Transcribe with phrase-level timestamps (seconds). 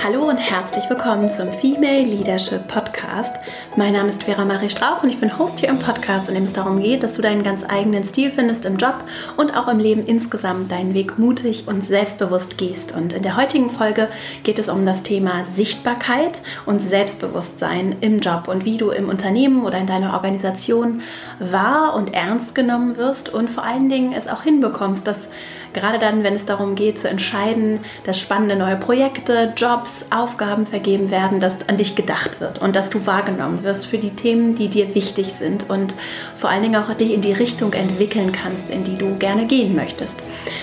[0.00, 3.34] Hallo und herzlich willkommen zum Female Leadership Podcast.
[3.74, 6.44] Mein Name ist Vera Marie Strauch und ich bin Host hier im Podcast, in dem
[6.44, 9.02] es darum geht, dass du deinen ganz eigenen Stil findest im Job
[9.36, 12.94] und auch im Leben insgesamt deinen Weg mutig und selbstbewusst gehst.
[12.94, 14.08] Und in der heutigen Folge
[14.44, 19.64] geht es um das Thema Sichtbarkeit und Selbstbewusstsein im Job und wie du im Unternehmen
[19.64, 21.02] oder in deiner Organisation
[21.40, 25.26] wahr und ernst genommen wirst und vor allen Dingen es auch hinbekommst, dass
[25.72, 31.10] gerade dann, wenn es darum geht zu entscheiden, dass spannende neue Projekte, Jobs, Aufgaben vergeben
[31.10, 34.68] werden, dass an dich gedacht wird und dass du wahrgenommen wirst für die Themen, die
[34.68, 35.94] dir wichtig sind und
[36.36, 39.74] vor allen Dingen auch dich in die Richtung entwickeln kannst, in die du gerne gehen
[39.74, 40.22] möchtest.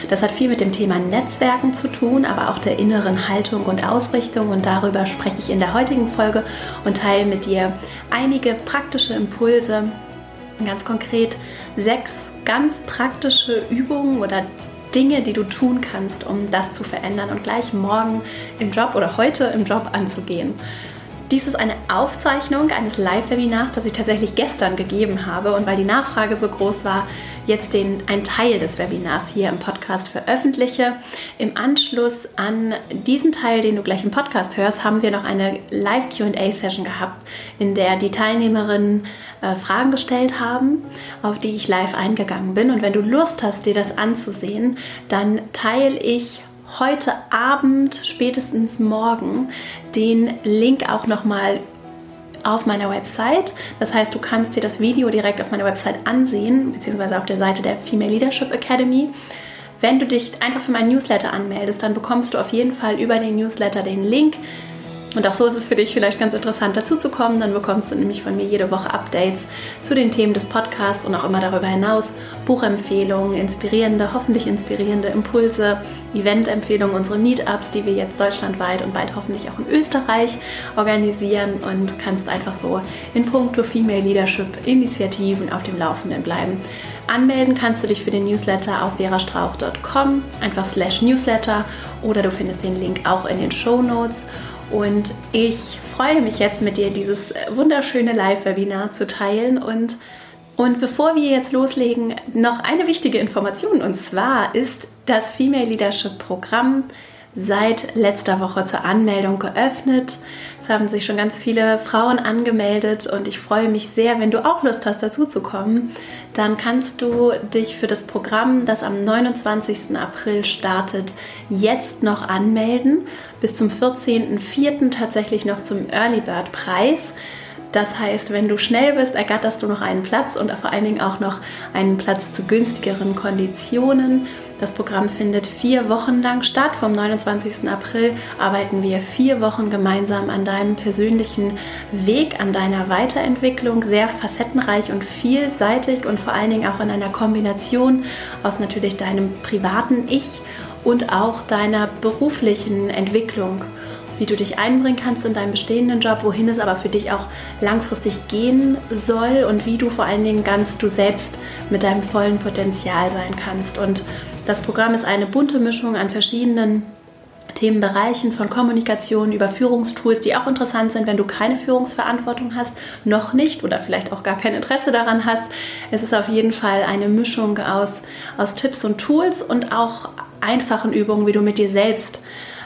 [0.10, 3.86] Das hat viel mit dem Thema Netzwerken zu tun, aber auch der inneren Haltung und
[3.86, 6.44] Ausrichtung und darüber spreche ich in der heutigen Folge
[6.84, 7.74] und teile mit dir
[8.10, 9.84] einige praktische Impulse,
[10.64, 11.36] ganz konkret
[11.76, 14.46] sechs ganz praktische Übungen oder
[14.96, 18.22] Dinge, die du tun kannst, um das zu verändern und gleich morgen
[18.60, 20.54] im Job oder heute im Job anzugehen.
[21.32, 25.84] Dies ist eine Aufzeichnung eines Live-Webinars, das ich tatsächlich gestern gegeben habe und weil die
[25.84, 27.08] Nachfrage so groß war,
[27.48, 30.94] jetzt den, einen Teil des Webinars hier im Podcast veröffentliche.
[31.40, 35.60] Im Anschluss an diesen Teil, den du gleich im Podcast hörst, haben wir noch eine
[35.72, 39.08] Live-QA-Session gehabt, in der die Teilnehmerinnen
[39.42, 40.84] äh, Fragen gestellt haben,
[41.24, 42.70] auf die ich live eingegangen bin.
[42.70, 44.78] Und wenn du Lust hast, dir das anzusehen,
[45.10, 46.42] dann teile ich
[46.80, 49.50] heute Abend, spätestens morgen,
[49.96, 51.60] den Link auch nochmal
[52.44, 53.54] auf meiner Website.
[53.80, 57.38] Das heißt, du kannst dir das Video direkt auf meiner Website ansehen, beziehungsweise auf der
[57.38, 59.10] Seite der Female Leadership Academy.
[59.82, 63.20] Wenn du dich einfach für meinen Newsletter anmeldest, dann bekommst du auf jeden Fall über
[63.20, 64.36] den Newsletter den Link
[65.16, 67.40] und auch so ist es für dich vielleicht ganz interessant dazu zu kommen.
[67.40, 69.48] Dann bekommst du nämlich von mir jede Woche Updates
[69.82, 72.12] zu den Themen des Podcasts und auch immer darüber hinaus
[72.46, 75.82] Buchempfehlungen, inspirierende, hoffentlich inspirierende Impulse,
[76.14, 80.38] Eventempfehlungen, unsere Meetups, die wir jetzt deutschlandweit und bald hoffentlich auch in Österreich
[80.76, 82.82] organisieren und kannst einfach so
[83.14, 86.62] in puncto Female Leadership Initiativen auf dem Laufenden bleiben.
[87.08, 91.66] Anmelden kannst du dich für den Newsletter auf verastrauch.com, einfach slash Newsletter
[92.02, 94.26] oder du findest den Link auch in den Show Notes.
[94.72, 99.62] Und ich freue mich jetzt mit dir dieses wunderschöne Live-Webinar zu teilen.
[99.62, 99.98] Und,
[100.56, 103.82] und bevor wir jetzt loslegen, noch eine wichtige Information.
[103.82, 106.86] Und zwar ist das Female Leadership Programm
[107.36, 110.18] seit letzter Woche zur Anmeldung geöffnet.
[110.60, 114.46] Es haben sich schon ganz viele Frauen angemeldet und ich freue mich sehr, wenn du
[114.46, 115.92] auch Lust hast, dazu zu kommen.
[116.34, 119.98] Dann kannst du dich für das Programm, das am 29.
[119.98, 121.14] April startet,
[121.50, 123.08] jetzt noch anmelden.
[123.42, 124.92] Bis zum 14.04.
[124.92, 127.14] tatsächlich noch zum Early Bird Preis.
[127.76, 131.02] Das heißt, wenn du schnell bist, ergatterst du noch einen Platz und vor allen Dingen
[131.02, 131.42] auch noch
[131.74, 134.28] einen Platz zu günstigeren Konditionen.
[134.58, 136.78] Das Programm findet vier Wochen lang statt.
[136.78, 137.70] Vom 29.
[137.70, 141.58] April arbeiten wir vier Wochen gemeinsam an deinem persönlichen
[141.92, 143.84] Weg, an deiner Weiterentwicklung.
[143.84, 148.06] Sehr facettenreich und vielseitig und vor allen Dingen auch in einer Kombination
[148.44, 150.40] aus natürlich deinem privaten Ich
[150.86, 153.62] und auch deiner beruflichen Entwicklung
[154.18, 157.28] wie du dich einbringen kannst in deinen bestehenden Job, wohin es aber für dich auch
[157.60, 161.38] langfristig gehen soll und wie du vor allen Dingen ganz du selbst
[161.70, 163.78] mit deinem vollen Potenzial sein kannst.
[163.78, 164.06] Und
[164.46, 166.84] das Programm ist eine bunte Mischung an verschiedenen
[167.56, 173.34] Themenbereichen von Kommunikation über Führungstools, die auch interessant sind, wenn du keine Führungsverantwortung hast, noch
[173.34, 175.46] nicht oder vielleicht auch gar kein Interesse daran hast.
[175.90, 178.02] Es ist auf jeden Fall eine Mischung aus,
[178.38, 180.10] aus Tipps und Tools und auch
[180.42, 182.22] einfachen Übungen, wie du mit dir selbst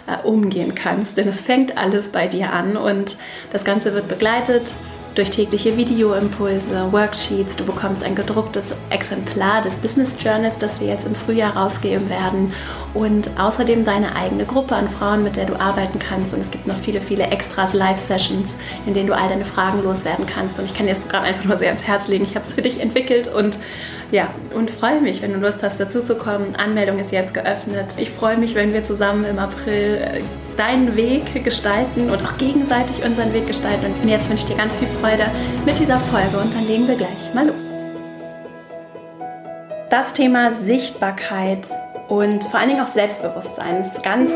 [0.07, 1.17] äh, umgehen kannst.
[1.17, 3.17] Denn es fängt alles bei dir an und
[3.53, 4.73] das Ganze wird begleitet
[5.19, 7.57] durch tägliche Videoimpulse, Worksheets.
[7.57, 12.53] Du bekommst ein gedrucktes Exemplar des Business Journals, das wir jetzt im Frühjahr rausgeben werden.
[12.93, 16.33] Und außerdem deine eigene Gruppe an Frauen, mit der du arbeiten kannst.
[16.33, 20.25] Und es gibt noch viele, viele Extras, Live-Sessions, in denen du all deine Fragen loswerden
[20.25, 20.57] kannst.
[20.57, 22.23] Und ich kann dir das Programm einfach nur sehr ans Herz legen.
[22.23, 23.59] Ich habe es für dich entwickelt und
[24.11, 26.55] ja, und freue mich, wenn du Lust hast, dazu zu kommen.
[26.55, 27.95] Anmeldung ist jetzt geöffnet.
[27.97, 30.21] Ich freue mich, wenn wir zusammen im April äh,
[30.59, 33.93] deinen Weg gestalten und auch gegenseitig unseren Weg gestalten.
[34.03, 35.25] Und jetzt wünsche ich dir ganz viel Freude
[35.65, 37.55] mit dieser Folge und dann legen wir gleich mal los.
[39.89, 41.67] Das Thema Sichtbarkeit
[42.09, 44.31] und vor allen Dingen auch Selbstbewusstsein ist ganz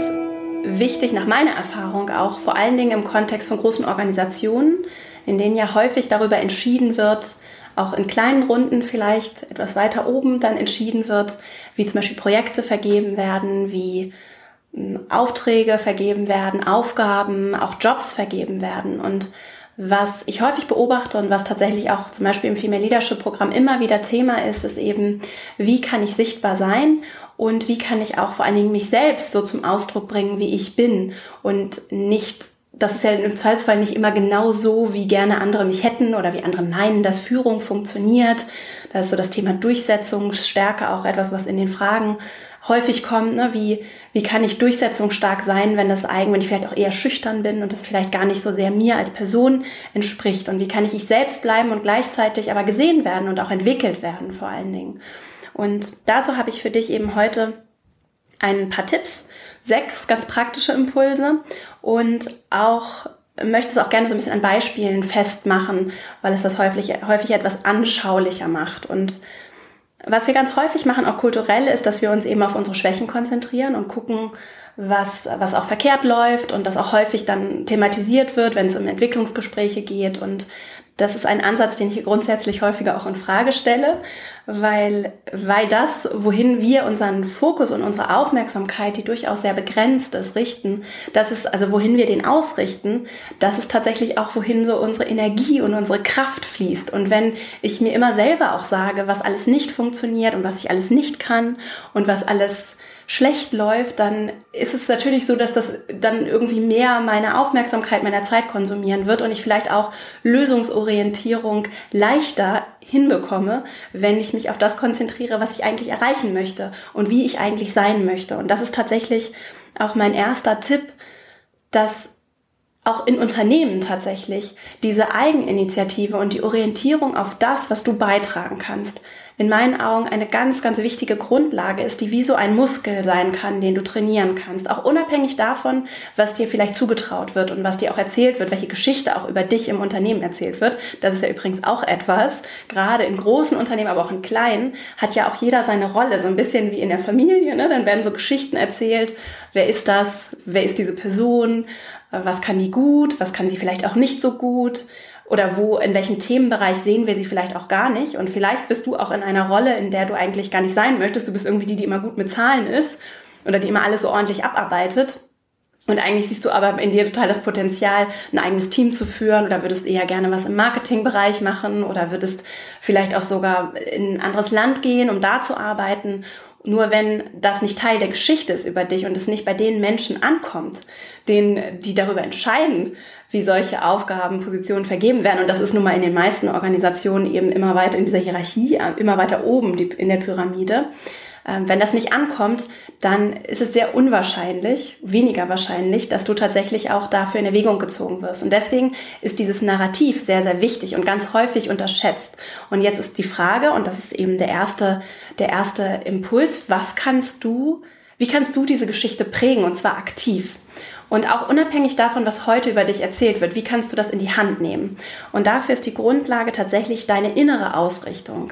[0.64, 4.78] wichtig nach meiner Erfahrung auch, vor allen Dingen im Kontext von großen Organisationen,
[5.26, 7.36] in denen ja häufig darüber entschieden wird,
[7.76, 11.38] auch in kleinen Runden vielleicht etwas weiter oben dann entschieden wird,
[11.76, 14.14] wie zum Beispiel Projekte vergeben werden, wie
[15.10, 19.00] Aufträge vergeben werden, Aufgaben, auch Jobs vergeben werden.
[19.00, 19.30] Und
[19.78, 23.80] was ich häufig beobachte und was tatsächlich auch zum Beispiel im Female Leadership Programm immer
[23.80, 25.22] wieder Thema ist, ist eben,
[25.58, 27.00] wie kann ich sichtbar sein
[27.38, 30.54] und wie kann ich auch vor allen Dingen mich selbst so zum Ausdruck bringen, wie
[30.54, 35.40] ich bin und nicht das ist ja im Zweifelsfall nicht immer genau so, wie gerne
[35.40, 38.48] andere mich hätten oder wie andere meinen, dass Führung funktioniert.
[38.92, 42.18] Da ist so das Thema Durchsetzungsstärke auch etwas, was in den Fragen
[42.68, 43.36] häufig kommt.
[43.36, 43.50] Ne?
[43.54, 43.84] Wie,
[44.14, 47.62] wie kann ich durchsetzungsstark sein, wenn das eigen, wenn ich vielleicht auch eher schüchtern bin
[47.62, 50.50] und das vielleicht gar nicht so sehr mir als Person entspricht?
[50.50, 54.02] Und wie kann ich ich selbst bleiben und gleichzeitig aber gesehen werden und auch entwickelt
[54.02, 55.02] werden vor allen Dingen?
[55.54, 57.54] Und dazu habe ich für dich eben heute
[58.40, 59.28] ein paar Tipps,
[59.66, 61.40] sechs ganz praktische Impulse
[61.82, 63.08] und auch
[63.42, 67.32] möchte es auch gerne so ein bisschen an Beispielen festmachen, weil es das häufig, häufig
[67.32, 68.86] etwas anschaulicher macht.
[68.86, 69.22] Und
[70.06, 73.08] was wir ganz häufig machen, auch kulturell, ist, dass wir uns eben auf unsere Schwächen
[73.08, 74.32] konzentrieren und gucken,
[74.76, 78.88] was, was auch verkehrt läuft und das auch häufig dann thematisiert wird, wenn es um
[78.88, 80.48] Entwicklungsgespräche geht und
[80.98, 84.02] das ist ein Ansatz, den ich grundsätzlich häufiger auch in Frage stelle,
[84.46, 90.36] weil, weil das, wohin wir unseren Fokus und unsere Aufmerksamkeit, die durchaus sehr begrenzt ist,
[90.36, 93.08] richten, das ist also wohin wir den ausrichten,
[93.40, 96.94] das ist tatsächlich auch wohin so unsere Energie und unsere Kraft fließt.
[96.94, 100.70] Und wenn ich mir immer selber auch sage, was alles nicht funktioniert und was ich
[100.70, 101.58] alles nicht kann
[101.94, 102.76] und was alles
[103.08, 108.24] schlecht läuft, dann ist es natürlich so, dass das dann irgendwie mehr meine Aufmerksamkeit, meiner
[108.24, 109.92] Zeit konsumieren wird und ich vielleicht auch
[110.24, 117.10] Lösungsorientierung leichter hinbekomme, wenn ich mich auf das konzentriere, was ich eigentlich erreichen möchte und
[117.10, 118.38] wie ich eigentlich sein möchte.
[118.38, 119.34] Und das ist tatsächlich
[119.78, 120.82] auch mein erster Tipp,
[121.72, 122.10] dass
[122.86, 129.00] auch in Unternehmen tatsächlich diese Eigeninitiative und die Orientierung auf das, was du beitragen kannst,
[129.38, 133.32] in meinen Augen eine ganz, ganz wichtige Grundlage ist, die wie so ein Muskel sein
[133.32, 134.70] kann, den du trainieren kannst.
[134.70, 138.68] Auch unabhängig davon, was dir vielleicht zugetraut wird und was dir auch erzählt wird, welche
[138.68, 140.78] Geschichte auch über dich im Unternehmen erzählt wird.
[141.02, 145.16] Das ist ja übrigens auch etwas, gerade in großen Unternehmen, aber auch in kleinen, hat
[145.16, 147.56] ja auch jeder seine Rolle, so ein bisschen wie in der Familie.
[147.56, 147.68] Ne?
[147.70, 149.14] Dann werden so Geschichten erzählt.
[149.54, 150.30] Wer ist das?
[150.46, 151.66] Wer ist diese Person?
[152.12, 153.20] Was kann die gut?
[153.20, 154.86] Was kann sie vielleicht auch nicht so gut?
[155.26, 158.16] Oder wo, in welchem Themenbereich sehen wir sie vielleicht auch gar nicht.
[158.16, 161.00] Und vielleicht bist du auch in einer Rolle, in der du eigentlich gar nicht sein
[161.00, 161.28] möchtest.
[161.28, 162.98] Du bist irgendwie die, die immer gut mit Zahlen ist
[163.46, 165.20] oder die immer alles so ordentlich abarbeitet.
[165.86, 169.46] Und eigentlich siehst du aber in dir total das Potenzial, ein eigenes Team zu führen
[169.46, 172.46] oder würdest eher gerne was im Marketingbereich machen oder würdest
[172.80, 176.24] vielleicht auch sogar in ein anderes Land gehen, um da zu arbeiten.
[176.66, 179.82] Nur wenn das nicht Teil der Geschichte ist über dich und es nicht bei den
[179.82, 180.80] Menschen ankommt,
[181.28, 182.96] denen, die darüber entscheiden,
[183.30, 185.40] wie solche Aufgaben, Positionen vergeben werden.
[185.42, 188.80] Und das ist nun mal in den meisten Organisationen eben immer weiter in dieser Hierarchie,
[188.96, 190.86] immer weiter oben in der Pyramide.
[191.46, 192.68] Ähm, wenn das nicht ankommt,
[193.02, 198.22] dann ist es sehr unwahrscheinlich, weniger wahrscheinlich, dass du tatsächlich auch dafür in Erwägung gezogen
[198.22, 198.44] wirst.
[198.44, 202.38] Und deswegen ist dieses Narrativ sehr, sehr wichtig und ganz häufig unterschätzt.
[202.70, 205.02] Und jetzt ist die Frage, und das ist eben der erste,
[205.40, 207.82] der erste Impuls, was kannst du,
[208.18, 210.58] wie kannst du diese Geschichte prägen und zwar aktiv?
[211.10, 214.18] Und auch unabhängig davon, was heute über dich erzählt wird, wie kannst du das in
[214.18, 214.98] die Hand nehmen?
[215.32, 218.52] Und dafür ist die Grundlage tatsächlich deine innere Ausrichtung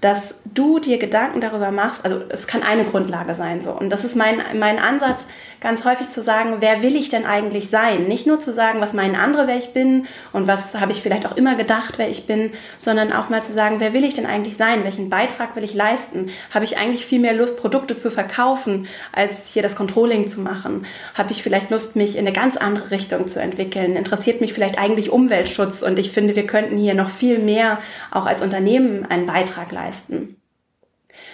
[0.00, 3.72] dass du dir Gedanken darüber machst, also es kann eine Grundlage sein so.
[3.72, 5.26] Und das ist mein, mein Ansatz,
[5.60, 8.04] ganz häufig zu sagen, wer will ich denn eigentlich sein?
[8.04, 11.26] Nicht nur zu sagen, was meinen andere, wer ich bin und was habe ich vielleicht
[11.26, 14.26] auch immer gedacht, wer ich bin, sondern auch mal zu sagen, wer will ich denn
[14.26, 14.84] eigentlich sein?
[14.84, 16.30] Welchen Beitrag will ich leisten?
[16.52, 20.86] Habe ich eigentlich viel mehr Lust, Produkte zu verkaufen, als hier das Controlling zu machen?
[21.14, 23.96] Habe ich vielleicht Lust, mich in eine ganz andere Richtung zu entwickeln?
[23.96, 25.82] Interessiert mich vielleicht eigentlich Umweltschutz?
[25.82, 27.78] Und ich finde, wir könnten hier noch viel mehr
[28.10, 30.36] auch als Unternehmen einen Beitrag leisten.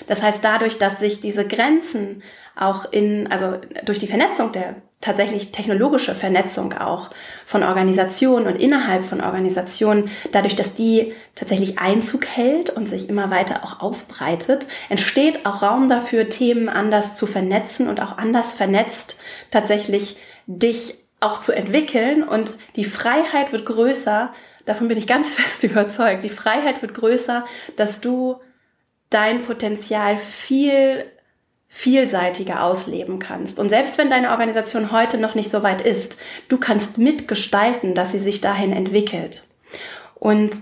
[0.06, 2.22] Das heißt, dadurch, dass sich diese Grenzen
[2.56, 7.10] auch in, also durch die Vernetzung der tatsächlich technologische Vernetzung auch
[7.44, 13.30] von Organisationen und innerhalb von Organisationen, dadurch, dass die tatsächlich Einzug hält und sich immer
[13.30, 19.20] weiter auch ausbreitet, entsteht auch Raum dafür, Themen anders zu vernetzen und auch anders vernetzt
[19.50, 22.22] tatsächlich dich auch zu entwickeln.
[22.22, 24.32] Und die Freiheit wird größer,
[24.64, 27.44] davon bin ich ganz fest überzeugt, die Freiheit wird größer,
[27.76, 28.40] dass du
[29.10, 31.04] dein Potenzial viel
[31.76, 33.58] vielseitiger ausleben kannst.
[33.58, 36.16] Und selbst wenn deine Organisation heute noch nicht so weit ist,
[36.48, 39.48] du kannst mitgestalten, dass sie sich dahin entwickelt.
[40.14, 40.54] Und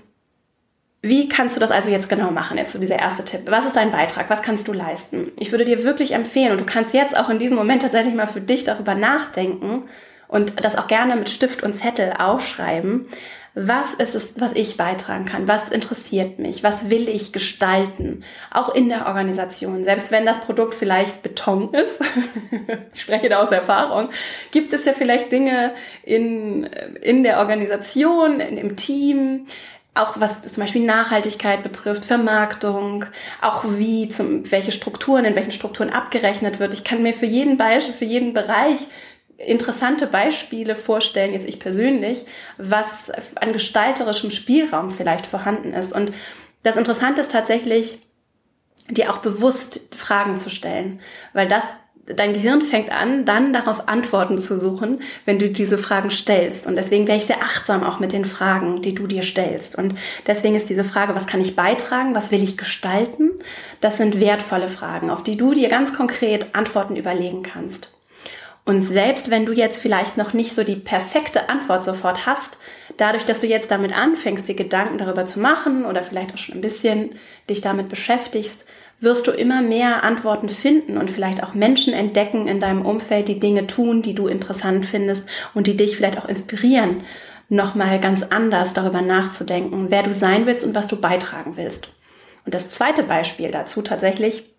[1.02, 2.57] wie kannst du das also jetzt genau machen?
[2.57, 3.42] Jetzt so dieser erste Tipp.
[3.45, 4.31] Was ist dein Beitrag?
[4.31, 5.31] Was kannst du leisten?
[5.38, 8.26] Ich würde dir wirklich empfehlen, und du kannst jetzt auch in diesem Moment tatsächlich mal
[8.26, 9.83] für dich darüber nachdenken,
[10.28, 13.07] und das auch gerne mit Stift und Zettel aufschreiben.
[13.54, 15.47] Was ist es, was ich beitragen kann?
[15.47, 16.62] Was interessiert mich?
[16.62, 18.25] Was will ich gestalten?
[18.50, 19.85] Auch in der Organisation.
[19.85, 21.99] Selbst wenn das Produkt vielleicht Beton ist,
[22.94, 24.09] ich spreche da aus Erfahrung,
[24.52, 26.64] gibt es ja vielleicht Dinge in,
[27.02, 29.47] in der Organisation, in, im Team,
[29.94, 33.04] auch was zum Beispiel Nachhaltigkeit betrifft, Vermarktung,
[33.42, 36.73] auch wie zum, welche Strukturen, in welchen Strukturen abgerechnet wird.
[36.73, 38.87] Ich kann mir für jeden Beispiel, für jeden Bereich
[39.46, 42.25] interessante Beispiele vorstellen, jetzt ich persönlich,
[42.58, 45.92] was an gestalterischem Spielraum vielleicht vorhanden ist.
[45.92, 46.12] Und
[46.62, 47.99] das Interessante ist tatsächlich,
[48.88, 51.00] dir auch bewusst Fragen zu stellen,
[51.32, 51.64] weil das
[52.06, 56.66] dein Gehirn fängt an, dann darauf Antworten zu suchen, wenn du diese Fragen stellst.
[56.66, 59.76] Und deswegen wäre ich sehr achtsam auch mit den Fragen, die du dir stellst.
[59.76, 59.94] Und
[60.26, 63.30] deswegen ist diese Frage, was kann ich beitragen, was will ich gestalten,
[63.80, 67.92] das sind wertvolle Fragen, auf die du dir ganz konkret Antworten überlegen kannst.
[68.64, 72.59] Und selbst wenn du jetzt vielleicht noch nicht so die perfekte Antwort sofort hast,
[72.97, 76.57] dadurch, dass du jetzt damit anfängst, dir Gedanken darüber zu machen oder vielleicht auch schon
[76.57, 77.16] ein bisschen
[77.50, 78.64] dich damit beschäftigst,
[79.00, 83.40] wirst du immer mehr Antworten finden und vielleicht auch Menschen entdecken in deinem Umfeld, die
[83.40, 87.02] Dinge tun, die du interessant findest und die dich vielleicht auch inspirieren,
[87.49, 91.88] nochmal ganz anders darüber nachzudenken, wer du sein willst und was du beitragen willst.
[92.45, 94.51] Und das zweite Beispiel dazu tatsächlich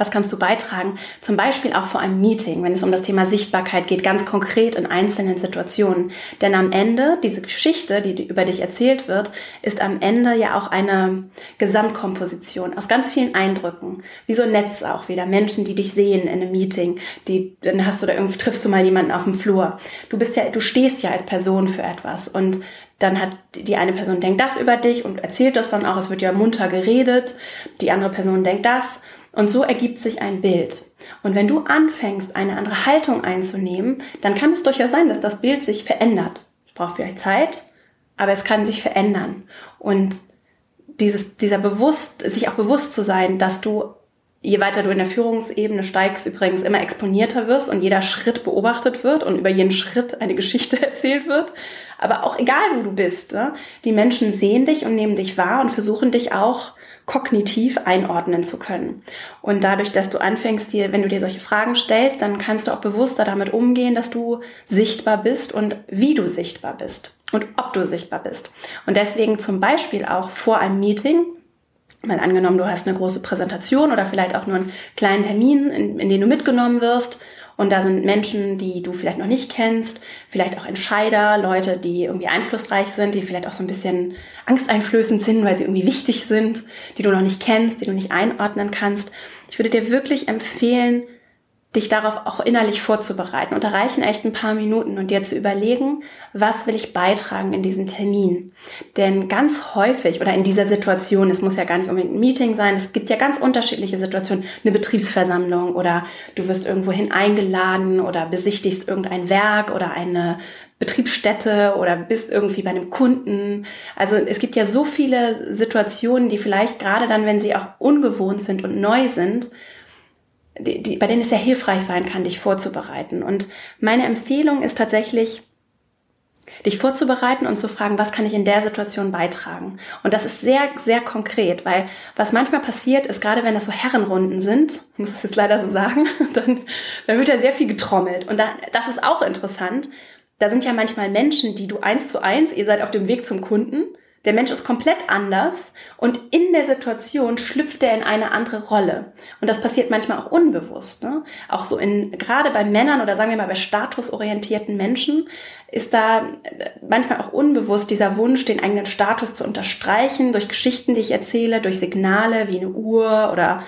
[0.00, 0.98] was kannst du beitragen?
[1.20, 4.74] Zum Beispiel auch vor einem Meeting, wenn es um das Thema Sichtbarkeit geht, ganz konkret
[4.74, 6.10] in einzelnen Situationen.
[6.40, 9.30] Denn am Ende, diese Geschichte, die über dich erzählt wird,
[9.60, 11.24] ist am Ende ja auch eine
[11.58, 14.02] Gesamtkomposition aus ganz vielen Eindrücken.
[14.26, 15.26] Wie so ein Netz auch wieder.
[15.26, 18.70] Menschen, die dich sehen in einem Meeting, die, dann hast du da irgendwie, triffst du
[18.70, 19.78] mal jemanden auf dem Flur.
[20.08, 22.60] Du bist ja, du stehst ja als Person für etwas und
[22.98, 25.96] dann hat die eine Person denkt das über dich und erzählt das dann auch.
[25.96, 27.34] Es wird ja munter geredet.
[27.80, 29.00] Die andere Person denkt das
[29.32, 30.84] und so ergibt sich ein Bild.
[31.22, 35.40] Und wenn du anfängst, eine andere Haltung einzunehmen, dann kann es durchaus sein, dass das
[35.40, 36.46] Bild sich verändert.
[36.66, 37.62] Es braucht vielleicht Zeit,
[38.16, 39.44] aber es kann sich verändern.
[39.78, 40.16] Und
[41.00, 43.94] dieses, dieser bewusst, sich auch bewusst zu sein, dass du,
[44.42, 49.04] je weiter du in der Führungsebene steigst, übrigens immer exponierter wirst und jeder Schritt beobachtet
[49.04, 51.52] wird und über jeden Schritt eine Geschichte erzählt wird.
[51.98, 53.54] Aber auch egal, wo du bist, ne?
[53.84, 56.72] die Menschen sehen dich und nehmen dich wahr und versuchen dich auch
[57.10, 59.02] kognitiv einordnen zu können.
[59.42, 62.70] Und dadurch, dass du anfängst, dir, wenn du dir solche Fragen stellst, dann kannst du
[62.70, 67.72] auch bewusster damit umgehen, dass du sichtbar bist und wie du sichtbar bist und ob
[67.72, 68.50] du sichtbar bist.
[68.86, 71.24] Und deswegen zum Beispiel auch vor einem Meeting,
[72.02, 75.98] mal angenommen, du hast eine große Präsentation oder vielleicht auch nur einen kleinen Termin, in,
[75.98, 77.18] in den du mitgenommen wirst
[77.60, 80.00] und da sind Menschen, die du vielleicht noch nicht kennst,
[80.30, 84.14] vielleicht auch Entscheider, Leute, die irgendwie einflussreich sind, die vielleicht auch so ein bisschen
[84.46, 86.62] angsteinflößend sind, weil sie irgendwie wichtig sind,
[86.96, 89.12] die du noch nicht kennst, die du nicht einordnen kannst.
[89.50, 91.02] Ich würde dir wirklich empfehlen,
[91.76, 93.54] dich darauf auch innerlich vorzubereiten.
[93.54, 97.52] Und da reichen echt ein paar Minuten und dir zu überlegen, was will ich beitragen
[97.52, 98.52] in diesem Termin.
[98.96, 102.56] Denn ganz häufig oder in dieser Situation, es muss ja gar nicht unbedingt ein Meeting
[102.56, 108.26] sein, es gibt ja ganz unterschiedliche Situationen, eine Betriebsversammlung oder du wirst irgendwohin eingeladen oder
[108.26, 110.38] besichtigst irgendein Werk oder eine
[110.80, 113.66] Betriebsstätte oder bist irgendwie bei einem Kunden.
[113.94, 118.40] Also es gibt ja so viele Situationen, die vielleicht gerade dann, wenn sie auch ungewohnt
[118.40, 119.50] sind und neu sind,
[120.58, 123.22] die, die, bei denen es sehr hilfreich sein kann, dich vorzubereiten.
[123.22, 125.42] Und meine Empfehlung ist tatsächlich,
[126.66, 129.78] dich vorzubereiten und zu fragen, was kann ich in der Situation beitragen?
[130.02, 133.72] Und das ist sehr, sehr konkret, weil was manchmal passiert ist, gerade wenn das so
[133.72, 136.60] Herrenrunden sind, muss ich jetzt leider so sagen, dann,
[137.06, 138.28] dann wird ja sehr viel getrommelt.
[138.28, 139.88] Und da, das ist auch interessant.
[140.38, 143.26] Da sind ja manchmal Menschen, die du eins zu eins, ihr seid auf dem Weg
[143.26, 143.84] zum Kunden,
[144.26, 149.12] der Mensch ist komplett anders und in der Situation schlüpft er in eine andere Rolle.
[149.40, 151.02] Und das passiert manchmal auch unbewusst.
[151.02, 151.24] Ne?
[151.48, 155.28] Auch so in, gerade bei Männern oder sagen wir mal bei statusorientierten Menschen
[155.72, 156.28] ist da
[156.86, 161.62] manchmal auch unbewusst dieser Wunsch, den eigenen Status zu unterstreichen durch Geschichten, die ich erzähle,
[161.62, 163.62] durch Signale wie eine Uhr oder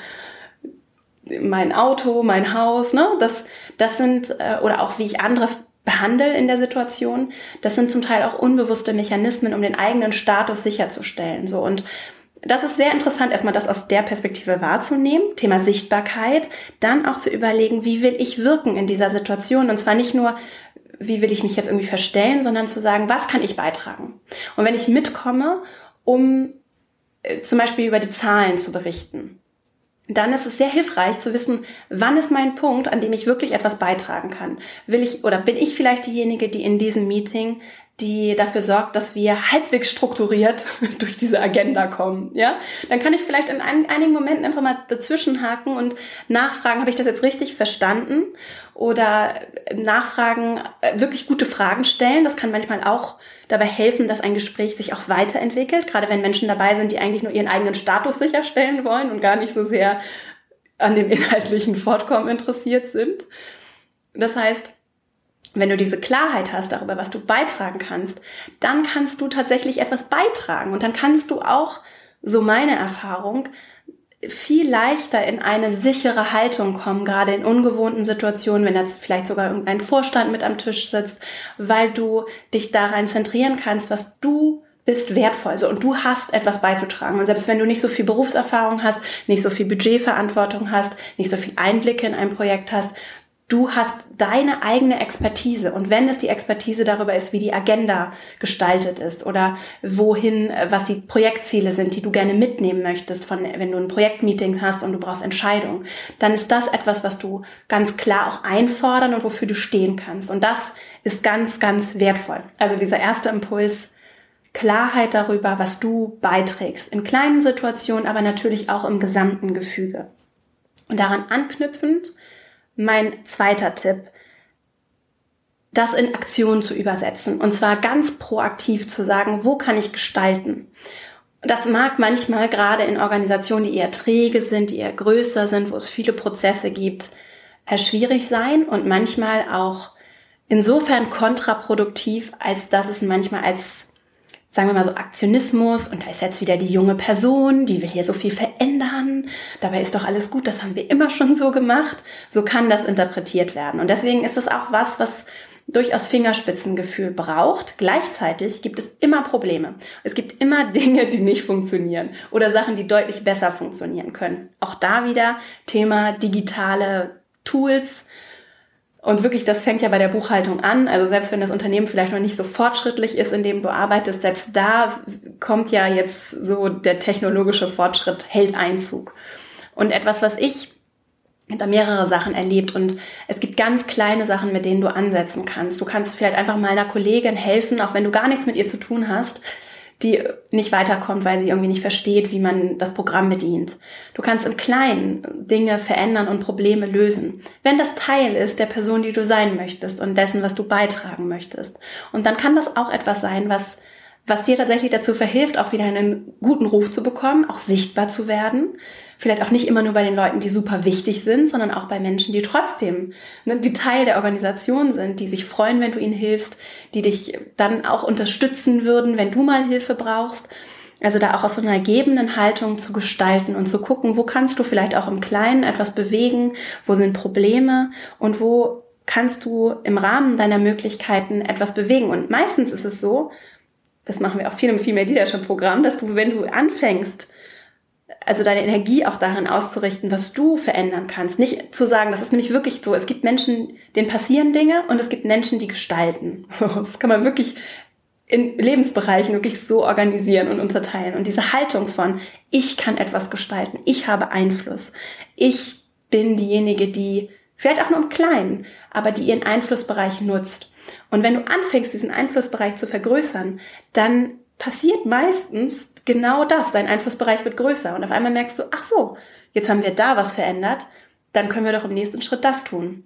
[1.41, 3.09] mein Auto, mein Haus, ne?
[3.21, 3.45] Das,
[3.79, 5.49] das sind, äh, oder auch wie ich andere
[5.85, 7.33] behandle in der Situation.
[7.61, 11.47] Das sind zum Teil auch unbewusste Mechanismen, um den eigenen Status sicherzustellen.
[11.47, 11.85] So und
[12.45, 16.49] das ist sehr interessant, erstmal das aus der Perspektive wahrzunehmen, Thema Sichtbarkeit,
[16.81, 20.37] dann auch zu überlegen, wie will ich wirken in dieser Situation und zwar nicht nur,
[20.99, 24.21] wie will ich mich jetzt irgendwie verstellen, sondern zu sagen, was kann ich beitragen?
[24.57, 25.63] Und wenn ich mitkomme,
[26.05, 26.53] um
[27.23, 29.42] äh, zum Beispiel über die Zahlen zu berichten,
[30.09, 33.53] dann ist es sehr hilfreich zu wissen, wann ist mein Punkt, an dem ich wirklich
[33.53, 34.59] etwas beitragen kann.
[34.87, 37.61] Will ich oder bin ich vielleicht diejenige, die in diesem Meeting
[38.01, 40.65] die dafür sorgt, dass wir halbwegs strukturiert
[40.99, 42.31] durch diese Agenda kommen.
[42.35, 42.59] Ja,
[42.89, 45.95] dann kann ich vielleicht in ein, einigen Momenten einfach mal dazwischenhaken und
[46.29, 48.25] nachfragen, habe ich das jetzt richtig verstanden?
[48.75, 49.35] Oder
[49.77, 52.25] nachfragen, äh, wirklich gute Fragen stellen.
[52.25, 53.19] Das kann manchmal auch
[53.49, 55.87] dabei helfen, dass ein Gespräch sich auch weiterentwickelt.
[55.87, 59.37] Gerade wenn Menschen dabei sind, die eigentlich nur ihren eigenen Status sicherstellen wollen und gar
[59.37, 60.01] nicht so sehr
[60.79, 63.27] an dem inhaltlichen Fortkommen interessiert sind.
[64.15, 64.73] Das heißt,
[65.55, 68.21] wenn du diese Klarheit hast darüber, was du beitragen kannst,
[68.61, 71.81] dann kannst du tatsächlich etwas beitragen und dann kannst du auch,
[72.23, 73.49] so meine Erfahrung,
[74.29, 79.49] viel leichter in eine sichere Haltung kommen, gerade in ungewohnten Situationen, wenn jetzt vielleicht sogar
[79.49, 81.21] irgendein Vorstand mit am Tisch sitzt,
[81.59, 86.61] weil du dich daran zentrieren kannst, was du bist wertvoll so, und du hast etwas
[86.61, 87.19] beizutragen.
[87.21, 91.31] Und selbst wenn du nicht so viel Berufserfahrung hast, nicht so viel Budgetverantwortung hast, nicht
[91.31, 92.91] so viel Einblicke in ein Projekt hast,
[93.53, 98.15] Du hast deine eigene Expertise und wenn es die Expertise darüber ist, wie die Agenda
[98.41, 103.43] gestaltet ist oder wohin, äh, was die Projektziele sind, die du gerne mitnehmen möchtest, von,
[103.43, 105.85] wenn du ein Projektmeeting hast und du brauchst Entscheidungen,
[106.19, 110.31] dann ist das etwas, was du ganz klar auch einfordern und wofür du stehen kannst.
[110.31, 110.73] Und das
[111.05, 112.43] ist ganz, ganz wertvoll.
[112.57, 113.89] Also dieser erste Impuls,
[114.55, 116.89] Klarheit darüber, was du beiträgst.
[116.89, 120.09] In kleinen Situationen, aber natürlich auch im gesamten Gefüge.
[120.89, 122.15] Und daran anknüpfend,
[122.85, 124.11] mein zweiter Tipp,
[125.73, 127.41] das in Aktion zu übersetzen.
[127.41, 130.71] Und zwar ganz proaktiv zu sagen, wo kann ich gestalten?
[131.41, 135.77] Das mag manchmal gerade in Organisationen, die eher träge sind, die eher größer sind, wo
[135.77, 137.11] es viele Prozesse gibt,
[137.77, 139.93] schwierig sein und manchmal auch
[140.49, 143.92] insofern kontraproduktiv, als dass es manchmal als
[144.53, 147.89] sagen wir mal so Aktionismus und da ist jetzt wieder die junge Person, die will
[147.89, 149.29] hier so viel verändern.
[149.61, 152.05] Dabei ist doch alles gut, das haben wir immer schon so gemacht.
[152.29, 153.81] So kann das interpretiert werden.
[153.81, 155.25] Und deswegen ist das auch was, was
[155.69, 157.79] durchaus Fingerspitzengefühl braucht.
[157.79, 159.75] Gleichzeitig gibt es immer Probleme.
[160.05, 164.51] Es gibt immer Dinge, die nicht funktionieren oder Sachen, die deutlich besser funktionieren können.
[164.61, 168.05] Auch da wieder Thema digitale Tools,
[169.03, 170.87] und wirklich, das fängt ja bei der Buchhaltung an.
[170.87, 174.23] Also selbst wenn das Unternehmen vielleicht noch nicht so fortschrittlich ist, in dem du arbeitest,
[174.23, 175.01] selbst da
[175.41, 179.13] kommt ja jetzt so der technologische Fortschritt, hält Einzug.
[179.75, 180.71] Und etwas, was ich
[181.49, 185.81] da mehrere Sachen erlebt und es gibt ganz kleine Sachen, mit denen du ansetzen kannst.
[185.81, 188.67] Du kannst vielleicht einfach mal einer Kollegin helfen, auch wenn du gar nichts mit ihr
[188.67, 189.43] zu tun hast,
[190.03, 193.77] die nicht weiterkommt, weil sie irgendwie nicht versteht, wie man das Programm bedient.
[194.15, 199.03] Du kannst im Kleinen Dinge verändern und Probleme lösen, wenn das Teil ist der Person,
[199.03, 201.79] die du sein möchtest und dessen, was du beitragen möchtest.
[202.13, 203.79] Und dann kann das auch etwas sein, was
[204.27, 208.29] was dir tatsächlich dazu verhilft, auch wieder einen guten Ruf zu bekommen, auch sichtbar zu
[208.29, 208.79] werden.
[209.23, 212.01] Vielleicht auch nicht immer nur bei den Leuten, die super wichtig sind, sondern auch bei
[212.01, 213.13] Menschen, die trotzdem
[213.45, 216.57] ne, die Teil der Organisation sind, die sich freuen, wenn du ihnen hilfst,
[216.93, 220.49] die dich dann auch unterstützen würden, wenn du mal Hilfe brauchst.
[221.01, 224.59] Also da auch aus so einer ergebenen Haltung zu gestalten und zu gucken, wo kannst
[224.59, 226.55] du vielleicht auch im Kleinen etwas bewegen,
[226.85, 232.11] wo sind Probleme und wo kannst du im Rahmen deiner Möglichkeiten etwas bewegen.
[232.11, 233.31] Und meistens ist es so,
[234.05, 237.29] das machen wir auch viel im Female Leadership Programm, dass du, wenn du anfängst,
[238.27, 241.39] also deine Energie auch darin auszurichten, was du verändern kannst.
[241.39, 245.01] Nicht zu sagen, das ist nämlich wirklich so, es gibt Menschen, denen passieren Dinge und
[245.01, 246.47] es gibt Menschen, die gestalten.
[246.61, 247.57] Das kann man wirklich
[248.27, 251.15] in Lebensbereichen wirklich so organisieren und unterteilen.
[251.15, 254.93] Und diese Haltung von, ich kann etwas gestalten, ich habe Einfluss,
[255.37, 260.73] ich bin diejenige, die vielleicht auch nur im Kleinen, aber die ihren Einflussbereich nutzt
[261.11, 263.61] und wenn du anfängst, diesen Einflussbereich zu vergrößern,
[263.93, 266.73] dann passiert meistens genau das.
[266.73, 269.17] Dein Einflussbereich wird größer und auf einmal merkst du, ach so,
[269.53, 270.87] jetzt haben wir da was verändert,
[271.33, 273.05] dann können wir doch im nächsten Schritt das tun.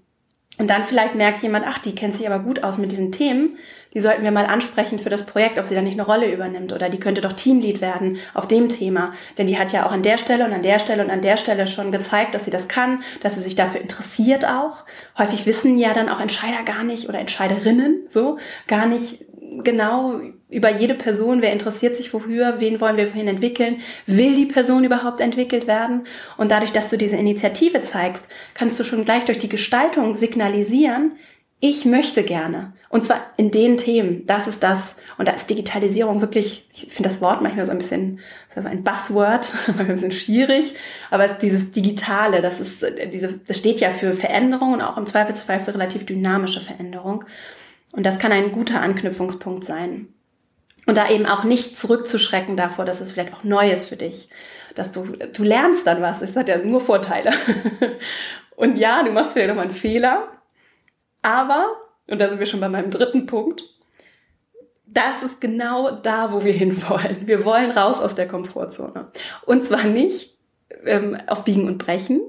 [0.59, 3.59] Und dann vielleicht merkt jemand, ach, die kennt sich aber gut aus mit diesen Themen,
[3.93, 6.73] die sollten wir mal ansprechen für das Projekt, ob sie da nicht eine Rolle übernimmt
[6.73, 9.13] oder die könnte doch Teamlead werden auf dem Thema.
[9.39, 11.37] Denn die hat ja auch an der Stelle und an der Stelle und an der
[11.37, 14.85] Stelle schon gezeigt, dass sie das kann, dass sie sich dafür interessiert auch.
[15.17, 19.25] Häufig wissen ja dann auch Entscheider gar nicht oder Entscheiderinnen so gar nicht
[19.63, 24.47] genau über jede Person, wer interessiert sich wofür, wen wollen wir wohin entwickeln, will die
[24.47, 26.07] Person überhaupt entwickelt werden?
[26.37, 31.13] Und dadurch, dass du diese Initiative zeigst, kannst du schon gleich durch die Gestaltung signalisieren,
[31.59, 32.75] ich möchte gerne.
[32.91, 34.27] Und zwar in den Themen.
[34.27, 34.97] Das ist das.
[35.17, 38.21] Und da ist Digitalisierung wirklich, ich finde das Wort manchmal so ein bisschen,
[38.55, 40.75] das ist ein Buzzword, ein bisschen schwierig.
[41.11, 45.61] Aber dieses Digitale, das ist, diese, das steht ja für Veränderung und auch im Zweifelsfall
[45.61, 47.25] für relativ dynamische Veränderung.
[47.97, 50.13] Und das kann ein guter Anknüpfungspunkt sein.
[50.87, 54.29] Und da eben auch nicht zurückzuschrecken davor, dass es vielleicht auch neu ist für dich.
[54.75, 56.21] Dass du, du lernst dann was.
[56.21, 57.33] Es hat ja nur Vorteile.
[58.57, 60.29] Und ja, du machst vielleicht nochmal einen Fehler.
[61.23, 61.67] Aber,
[62.09, 63.65] und da sind wir schon bei meinem dritten Punkt,
[64.87, 67.27] das ist genau da, wo wir hinwollen.
[67.27, 69.11] Wir wollen raus aus der Komfortzone.
[69.45, 70.39] Und zwar nicht
[70.85, 72.21] ähm, auf Biegen und Brechen,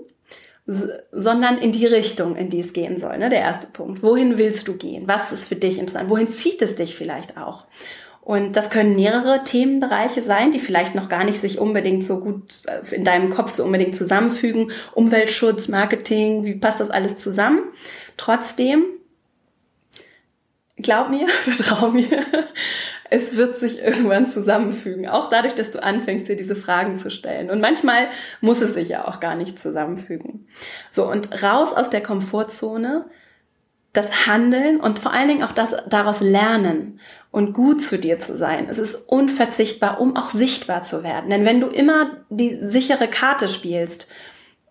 [0.67, 3.17] sondern in die Richtung, in die es gehen soll.
[3.17, 3.30] Ne?
[3.30, 4.03] Der erste Punkt.
[4.03, 5.08] Wohin willst du gehen?
[5.08, 6.10] Was ist für dich interessant?
[6.10, 7.65] Wohin zieht es dich vielleicht auch?
[8.27, 12.60] Und das können mehrere Themenbereiche sein, die vielleicht noch gar nicht sich unbedingt so gut
[12.65, 14.71] äh, in deinem Kopf so unbedingt zusammenfügen.
[14.93, 17.62] Umweltschutz, Marketing, wie passt das alles zusammen?
[18.17, 18.84] Trotzdem,
[20.78, 22.26] glaub mir, vertrau mir,
[23.10, 25.08] es wird sich irgendwann zusammenfügen.
[25.08, 27.50] Auch dadurch, dass du anfängst, dir diese Fragen zu stellen.
[27.50, 28.08] Und manchmal
[28.42, 30.48] muss es sich ja auch gar nicht zusammenfügen.
[30.90, 33.06] So, und raus aus der Komfortzone
[33.94, 37.00] das Handeln und vor allen Dingen auch das daraus lernen
[37.32, 38.68] und gut zu dir zu sein.
[38.70, 41.32] Es ist unverzichtbar, um auch sichtbar zu werden.
[41.32, 44.08] Denn wenn du immer die sichere Karte spielst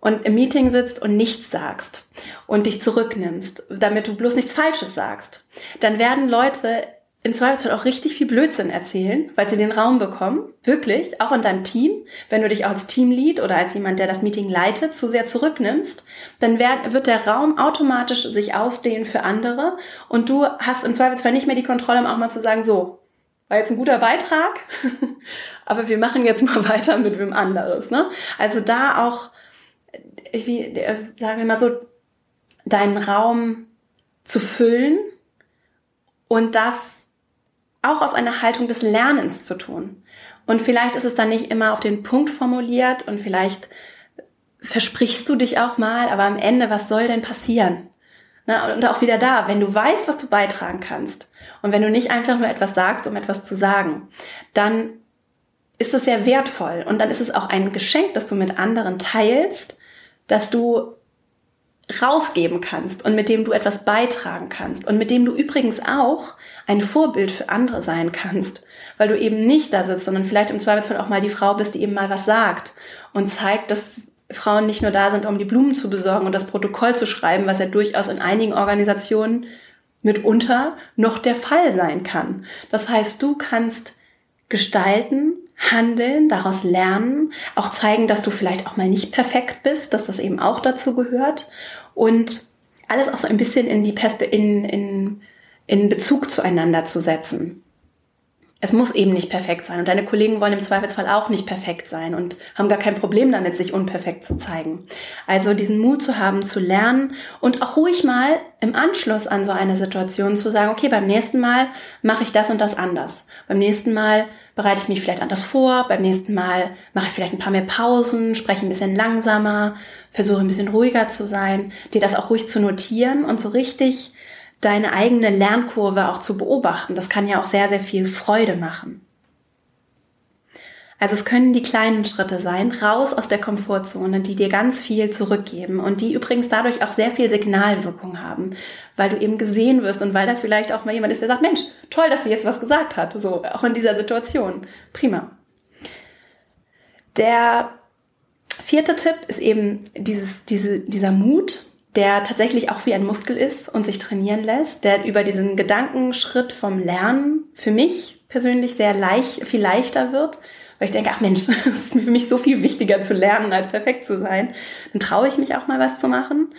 [0.00, 2.08] und im Meeting sitzt und nichts sagst
[2.46, 5.48] und dich zurücknimmst, damit du bloß nichts Falsches sagst,
[5.80, 6.84] dann werden Leute
[7.26, 10.52] im Zweifelsfall auch richtig viel Blödsinn erzählen, weil sie den Raum bekommen.
[10.62, 11.90] Wirklich, auch in deinem Team.
[12.30, 15.26] Wenn du dich auch als Teamlead oder als jemand, der das Meeting leitet, zu sehr
[15.26, 16.04] zurücknimmst,
[16.38, 19.76] dann wird der Raum automatisch sich ausdehnen für andere
[20.08, 23.00] und du hast im Zweifelsfall nicht mehr die Kontrolle, um auch mal zu sagen, so,
[23.48, 24.60] war jetzt ein guter Beitrag,
[25.66, 27.90] aber wir machen jetzt mal weiter mit wem anderes.
[27.90, 28.08] Ne?
[28.38, 29.30] Also da auch,
[30.32, 30.74] wie,
[31.18, 31.70] sagen wir mal so,
[32.64, 33.66] deinen Raum
[34.24, 34.98] zu füllen
[36.28, 36.94] und das
[37.82, 40.02] auch aus einer Haltung des Lernens zu tun.
[40.46, 43.68] Und vielleicht ist es dann nicht immer auf den Punkt formuliert und vielleicht
[44.60, 47.88] versprichst du dich auch mal, aber am Ende, was soll denn passieren?
[48.46, 51.28] Na, und auch wieder da, wenn du weißt, was du beitragen kannst
[51.62, 54.08] und wenn du nicht einfach nur etwas sagst, um etwas zu sagen,
[54.54, 54.90] dann
[55.78, 58.98] ist es sehr wertvoll und dann ist es auch ein Geschenk, das du mit anderen
[58.98, 59.76] teilst,
[60.26, 60.96] dass du
[62.02, 66.34] rausgeben kannst und mit dem du etwas beitragen kannst und mit dem du übrigens auch
[66.66, 68.62] ein Vorbild für andere sein kannst,
[68.98, 71.74] weil du eben nicht da sitzt, sondern vielleicht im Zweifelsfall auch mal die Frau bist,
[71.74, 72.74] die eben mal was sagt
[73.12, 74.00] und zeigt, dass
[74.32, 77.46] Frauen nicht nur da sind, um die Blumen zu besorgen und das Protokoll zu schreiben,
[77.46, 79.46] was ja durchaus in einigen Organisationen
[80.02, 82.46] mitunter noch der Fall sein kann.
[82.70, 83.98] Das heißt, du kannst
[84.48, 90.06] gestalten, handeln, daraus lernen, auch zeigen, dass du vielleicht auch mal nicht perfekt bist, dass
[90.06, 91.48] das eben auch dazu gehört
[91.94, 92.42] und
[92.88, 95.20] alles auch so ein bisschen in die Perspe in, in,
[95.66, 97.62] in Bezug zueinander zu setzen.
[98.58, 101.90] Es muss eben nicht perfekt sein und deine Kollegen wollen im Zweifelsfall auch nicht perfekt
[101.90, 104.86] sein und haben gar kein Problem damit, sich unperfekt zu zeigen.
[105.26, 109.52] Also diesen Mut zu haben, zu lernen und auch ruhig mal im Anschluss an so
[109.52, 111.66] eine Situation zu sagen, okay, beim nächsten Mal
[112.00, 113.26] mache ich das und das anders.
[113.46, 117.34] Beim nächsten Mal bereite ich mich vielleicht anders vor, beim nächsten Mal mache ich vielleicht
[117.34, 119.76] ein paar mehr Pausen, spreche ein bisschen langsamer,
[120.12, 124.14] versuche ein bisschen ruhiger zu sein, dir das auch ruhig zu notieren und so richtig
[124.66, 126.96] deine eigene Lernkurve auch zu beobachten.
[126.96, 129.06] Das kann ja auch sehr, sehr viel Freude machen.
[130.98, 135.10] Also es können die kleinen Schritte sein, raus aus der Komfortzone, die dir ganz viel
[135.10, 138.56] zurückgeben und die übrigens dadurch auch sehr viel Signalwirkung haben,
[138.96, 141.42] weil du eben gesehen wirst und weil da vielleicht auch mal jemand ist, der sagt,
[141.42, 144.66] Mensch, toll, dass sie jetzt was gesagt hat, so auch in dieser Situation.
[144.94, 145.30] Prima.
[147.18, 147.70] Der
[148.62, 151.62] vierte Tipp ist eben dieses, diese, dieser Mut,
[151.96, 156.52] der tatsächlich auch wie ein Muskel ist und sich trainieren lässt, der über diesen Gedankenschritt
[156.52, 160.38] vom Lernen für mich persönlich sehr leicht, viel leichter wird,
[160.78, 163.68] weil ich denke, ach Mensch, es ist für mich so viel wichtiger zu lernen, als
[163.68, 164.54] perfekt zu sein.
[164.92, 166.54] Dann traue ich mich auch mal was zu machen.